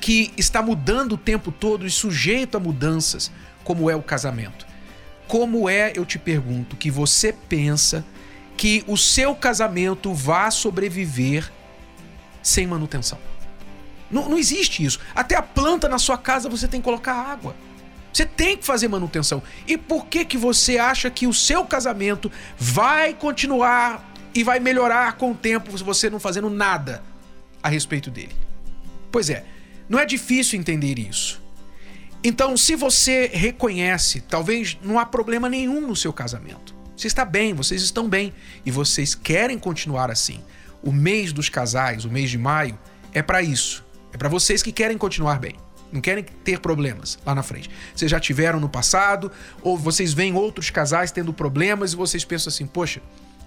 que 0.00 0.32
está 0.36 0.62
mudando 0.62 1.12
o 1.12 1.18
tempo 1.18 1.50
todo 1.50 1.86
e 1.86 1.90
sujeito 1.90 2.56
a 2.56 2.60
mudanças, 2.60 3.30
como 3.64 3.90
é 3.90 3.96
o 3.96 4.02
casamento. 4.02 4.66
Como 5.26 5.68
é, 5.68 5.92
eu 5.96 6.04
te 6.04 6.18
pergunto, 6.18 6.76
que 6.76 6.90
você 6.90 7.32
pensa 7.32 8.04
que 8.56 8.84
o 8.86 8.96
seu 8.96 9.34
casamento 9.34 10.12
vá 10.12 10.50
sobreviver 10.50 11.50
sem 12.42 12.66
manutenção? 12.66 13.18
Não, 14.12 14.28
não 14.28 14.38
existe 14.38 14.84
isso. 14.84 15.00
Até 15.14 15.34
a 15.34 15.42
planta 15.42 15.88
na 15.88 15.98
sua 15.98 16.18
casa 16.18 16.48
você 16.48 16.68
tem 16.68 16.80
que 16.80 16.84
colocar 16.84 17.14
água. 17.14 17.56
Você 18.12 18.26
tem 18.26 18.58
que 18.58 18.64
fazer 18.64 18.88
manutenção. 18.88 19.42
E 19.66 19.78
por 19.78 20.06
que 20.06 20.24
que 20.24 20.36
você 20.36 20.76
acha 20.76 21.10
que 21.10 21.26
o 21.26 21.32
seu 21.32 21.64
casamento 21.64 22.30
vai 22.58 23.14
continuar 23.14 24.12
e 24.34 24.44
vai 24.44 24.60
melhorar 24.60 25.14
com 25.16 25.32
o 25.32 25.34
tempo 25.34 25.76
se 25.76 25.82
você 25.82 26.10
não 26.10 26.20
fazendo 26.20 26.50
nada 26.50 27.02
a 27.62 27.70
respeito 27.70 28.10
dele? 28.10 28.36
Pois 29.10 29.30
é, 29.30 29.44
não 29.88 29.98
é 29.98 30.04
difícil 30.04 30.60
entender 30.60 30.98
isso. 30.98 31.40
Então, 32.22 32.56
se 32.56 32.76
você 32.76 33.30
reconhece, 33.32 34.20
talvez 34.20 34.78
não 34.82 34.98
há 34.98 35.06
problema 35.06 35.48
nenhum 35.48 35.80
no 35.80 35.96
seu 35.96 36.12
casamento. 36.12 36.74
Você 36.96 37.06
está 37.06 37.24
bem, 37.24 37.52
vocês 37.54 37.82
estão 37.82 38.08
bem 38.08 38.32
e 38.64 38.70
vocês 38.70 39.14
querem 39.14 39.58
continuar 39.58 40.10
assim. 40.10 40.40
O 40.82 40.92
mês 40.92 41.32
dos 41.32 41.48
casais, 41.48 42.04
o 42.04 42.10
mês 42.10 42.30
de 42.30 42.38
maio, 42.38 42.78
é 43.12 43.22
para 43.22 43.42
isso. 43.42 43.84
É 44.12 44.16
para 44.16 44.28
vocês 44.28 44.62
que 44.62 44.72
querem 44.72 44.98
continuar 44.98 45.38
bem. 45.38 45.56
Não 45.90 46.00
querem 46.00 46.24
ter 46.24 46.58
problemas 46.58 47.18
lá 47.24 47.34
na 47.34 47.42
frente. 47.42 47.70
Vocês 47.94 48.10
já 48.10 48.18
tiveram 48.18 48.58
no 48.58 48.68
passado, 48.68 49.30
ou 49.62 49.76
vocês 49.76 50.12
veem 50.12 50.34
outros 50.34 50.70
casais 50.70 51.10
tendo 51.10 51.32
problemas 51.32 51.92
e 51.92 51.96
vocês 51.96 52.24
pensam 52.24 52.50
assim: 52.50 52.66
poxa, 52.66 53.02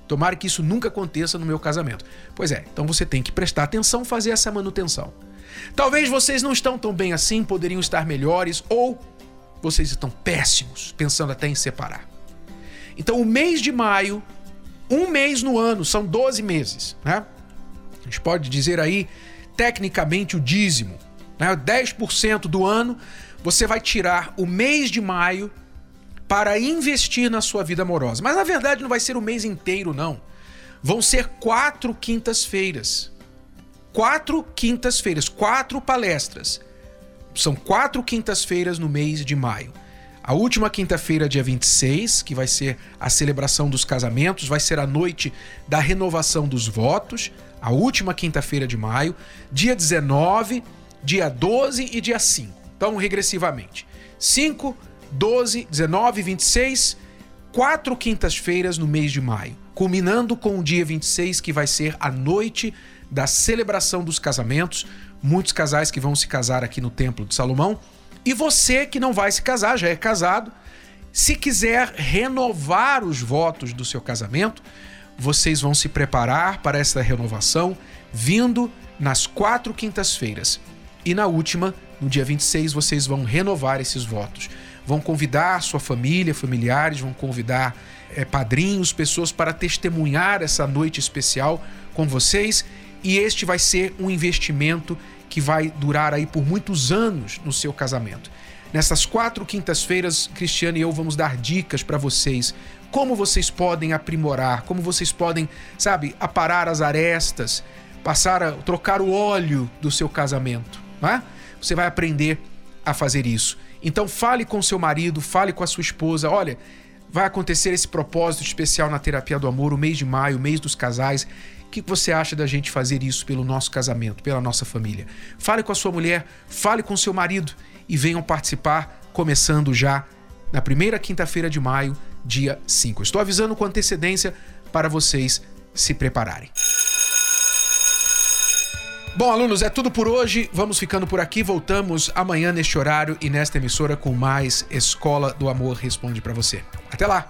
tomara 0.07 0.35
que 0.35 0.45
isso 0.45 0.61
nunca 0.61 0.87
aconteça 0.89 1.39
no 1.39 1.45
meu 1.45 1.59
casamento. 1.59 2.05
Pois 2.35 2.51
é, 2.51 2.63
então 2.71 2.85
você 2.85 3.05
tem 3.05 3.23
que 3.23 3.31
prestar 3.31 3.63
atenção, 3.63 4.05
fazer 4.05 4.29
essa 4.29 4.51
manutenção. 4.51 5.11
Talvez 5.75 6.07
vocês 6.07 6.43
não 6.43 6.51
estão 6.51 6.77
tão 6.77 6.93
bem 6.93 7.13
assim, 7.13 7.43
poderiam 7.43 7.79
estar 7.79 8.05
melhores, 8.05 8.63
ou 8.69 8.99
vocês 9.61 9.89
estão 9.89 10.09
péssimos, 10.09 10.93
pensando 10.95 11.31
até 11.31 11.47
em 11.47 11.55
separar. 11.55 12.07
Então, 12.97 13.19
o 13.19 13.25
mês 13.25 13.61
de 13.61 13.71
maio, 13.71 14.21
um 14.89 15.09
mês 15.09 15.41
no 15.41 15.57
ano, 15.57 15.83
são 15.83 16.05
12 16.05 16.43
meses, 16.43 16.95
né? 17.03 17.25
A 17.99 18.03
gente 18.03 18.21
pode 18.21 18.49
dizer 18.49 18.79
aí 18.79 19.07
tecnicamente 19.55 20.35
o 20.35 20.39
dízimo. 20.39 20.97
Né? 21.39 21.55
10% 21.55 22.41
do 22.41 22.65
ano 22.65 22.97
você 23.43 23.67
vai 23.67 23.79
tirar 23.79 24.33
o 24.37 24.45
mês 24.45 24.89
de 24.89 24.99
maio 24.99 25.51
para 26.27 26.57
investir 26.57 27.29
na 27.29 27.41
sua 27.41 27.63
vida 27.63 27.83
amorosa. 27.83 28.23
Mas 28.23 28.35
na 28.35 28.43
verdade 28.43 28.81
não 28.81 28.89
vai 28.89 28.99
ser 28.99 29.15
o 29.15 29.21
mês 29.21 29.45
inteiro, 29.45 29.93
não. 29.93 30.19
Vão 30.81 31.01
ser 31.01 31.27
quatro 31.39 31.93
quintas-feiras. 31.93 33.11
Quatro 33.93 34.43
quintas-feiras, 34.55 35.29
quatro 35.29 35.79
palestras. 35.79 36.59
São 37.35 37.55
quatro 37.55 38.03
quintas-feiras 38.03 38.79
no 38.79 38.89
mês 38.89 39.23
de 39.23 39.35
maio. 39.35 39.71
A 40.27 40.33
última 40.33 40.71
quinta-feira, 40.71 41.29
dia 41.29 41.43
26, 41.43 42.23
que 42.23 42.33
vai 42.33 42.47
ser 42.47 42.79
a 42.99 43.11
celebração 43.11 43.69
dos 43.69 43.85
casamentos, 43.85 44.47
vai 44.47 44.59
ser 44.59 44.79
a 44.79 44.87
noite 44.87 45.31
da 45.67 45.77
renovação 45.77 46.47
dos 46.47 46.67
votos 46.67 47.31
a 47.65 47.71
última 47.71 48.13
quinta-feira 48.13 48.67
de 48.67 48.77
maio, 48.77 49.15
dia 49.51 49.75
19, 49.75 50.63
dia 51.03 51.29
12 51.29 51.89
e 51.91 51.99
dia 51.99 52.19
5. 52.19 52.53
Então, 52.77 52.95
regressivamente. 52.95 53.87
5, 54.19 54.77
12, 55.11 55.67
19, 55.71 56.21
26, 56.21 56.95
quatro 57.51 57.97
quintas-feiras 57.97 58.77
no 58.77 58.87
mês 58.87 59.11
de 59.11 59.19
maio, 59.19 59.57
culminando 59.73 60.37
com 60.37 60.59
o 60.59 60.63
dia 60.63 60.85
26, 60.85 61.41
que 61.41 61.51
vai 61.51 61.65
ser 61.65 61.95
a 61.99 62.11
noite 62.11 62.71
da 63.09 63.25
celebração 63.25 64.03
dos 64.03 64.19
casamentos. 64.19 64.85
Muitos 65.21 65.51
casais 65.51 65.89
que 65.89 65.99
vão 65.99 66.15
se 66.15 66.27
casar 66.27 66.63
aqui 66.63 66.79
no 66.79 66.91
Templo 66.91 67.25
de 67.25 67.33
Salomão. 67.33 67.79
E 68.25 68.33
você 68.33 68.85
que 68.85 68.99
não 68.99 69.13
vai 69.13 69.31
se 69.31 69.41
casar, 69.41 69.77
já 69.77 69.87
é 69.87 69.95
casado, 69.95 70.51
se 71.13 71.35
quiser 71.35 71.93
renovar 71.95 73.03
os 73.03 73.21
votos 73.21 73.71
do 73.71 73.85
seu 73.85 74.01
casamento, 74.01 74.61
vocês 75.17 75.61
vão 75.61 75.73
se 75.73 75.87
preparar 75.87 76.61
para 76.61 76.77
esta 76.77 77.01
renovação 77.01 77.77
vindo 78.11 78.69
nas 78.99 79.27
quatro 79.27 79.73
quintas-feiras. 79.73 80.59
E 81.05 81.13
na 81.13 81.27
última, 81.27 81.73
no 82.01 82.09
dia 82.09 82.25
26, 82.25 82.73
vocês 82.73 83.05
vão 83.05 83.23
renovar 83.23 83.79
esses 83.79 84.03
votos. 84.03 84.49
Vão 84.85 84.99
convidar 84.99 85.61
sua 85.61 85.79
família, 85.79 86.33
familiares, 86.33 86.99
vão 86.99 87.13
convidar 87.13 87.75
é, 88.15 88.25
padrinhos, 88.25 88.91
pessoas 88.91 89.31
para 89.31 89.53
testemunhar 89.53 90.41
essa 90.41 90.65
noite 90.67 90.99
especial 90.99 91.63
com 91.93 92.07
vocês. 92.07 92.65
E 93.03 93.17
este 93.17 93.45
vai 93.45 93.59
ser 93.59 93.95
um 93.99 94.09
investimento 94.09 94.97
que 95.35 95.41
vai 95.41 95.69
durar 95.69 96.13
aí 96.13 96.25
por 96.25 96.45
muitos 96.45 96.93
anos 96.93 97.41
no 97.43 97.51
seu 97.51 97.73
casamento. 97.73 98.31
Nessas 98.71 99.05
quatro 99.05 99.45
quintas-feiras, 99.45 100.29
Cristiane 100.33 100.79
e 100.79 100.81
eu 100.83 100.93
vamos 100.93 101.17
dar 101.17 101.35
dicas 101.35 101.83
para 101.83 101.97
vocês 101.97 102.55
como 102.89 103.17
vocês 103.17 103.49
podem 103.49 103.91
aprimorar, 103.91 104.61
como 104.61 104.81
vocês 104.81 105.11
podem, 105.11 105.49
sabe, 105.77 106.15
aparar 106.21 106.69
as 106.69 106.79
arestas, 106.79 107.65
passar 108.01 108.41
a 108.41 108.53
trocar 108.53 109.01
o 109.01 109.11
óleo 109.11 109.69
do 109.81 109.91
seu 109.91 110.07
casamento, 110.07 110.79
né? 111.01 111.21
Você 111.61 111.75
vai 111.75 111.85
aprender 111.85 112.39
a 112.85 112.93
fazer 112.93 113.27
isso. 113.27 113.57
Então 113.83 114.07
fale 114.07 114.45
com 114.45 114.61
seu 114.61 114.79
marido, 114.79 115.19
fale 115.19 115.51
com 115.51 115.65
a 115.65 115.67
sua 115.67 115.81
esposa, 115.81 116.29
olha, 116.29 116.57
vai 117.11 117.25
acontecer 117.25 117.73
esse 117.73 117.89
propósito 117.89 118.45
especial 118.45 118.89
na 118.89 118.99
terapia 118.99 119.37
do 119.37 119.49
amor, 119.49 119.73
o 119.73 119.77
mês 119.77 119.97
de 119.97 120.05
maio, 120.05 120.37
o 120.37 120.39
mês 120.39 120.61
dos 120.61 120.75
casais. 120.75 121.27
O 121.67 121.69
que 121.69 121.81
você 121.81 122.11
acha 122.11 122.35
da 122.35 122.45
gente 122.45 122.71
fazer 122.71 123.03
isso 123.03 123.25
pelo 123.25 123.43
nosso 123.43 123.69
casamento, 123.69 124.23
pela 124.23 124.39
nossa 124.39 124.63
família? 124.65 125.05
Fale 125.37 125.63
com 125.63 125.71
a 125.71 125.75
sua 125.75 125.91
mulher, 125.91 126.25
fale 126.47 126.81
com 126.81 126.95
seu 126.95 127.13
marido 127.13 127.53
e 127.87 127.97
venham 127.97 128.21
participar, 128.21 129.01
começando 129.11 129.73
já 129.73 130.05
na 130.51 130.61
primeira 130.61 130.97
quinta-feira 130.97 131.49
de 131.49 131.59
maio, 131.59 131.95
dia 132.23 132.59
5. 132.65 133.03
Estou 133.03 133.19
avisando 133.19 133.55
com 133.55 133.65
antecedência 133.65 134.33
para 134.71 134.87
vocês 134.87 135.41
se 135.73 135.93
prepararem. 135.93 136.49
Bom, 139.17 139.31
alunos, 139.31 139.61
é 139.61 139.69
tudo 139.69 139.89
por 139.89 140.09
hoje. 140.09 140.49
Vamos 140.51 140.77
ficando 140.77 141.07
por 141.07 141.21
aqui. 141.21 141.41
Voltamos 141.41 142.11
amanhã 142.13 142.51
neste 142.51 142.77
horário 142.77 143.17
e 143.21 143.29
nesta 143.29 143.57
emissora 143.57 143.95
com 143.95 144.11
mais 144.13 144.65
Escola 144.69 145.33
do 145.33 145.47
Amor 145.47 145.77
Responde 145.77 146.21
para 146.21 146.33
você. 146.33 146.61
Até 146.91 147.07
lá! 147.07 147.29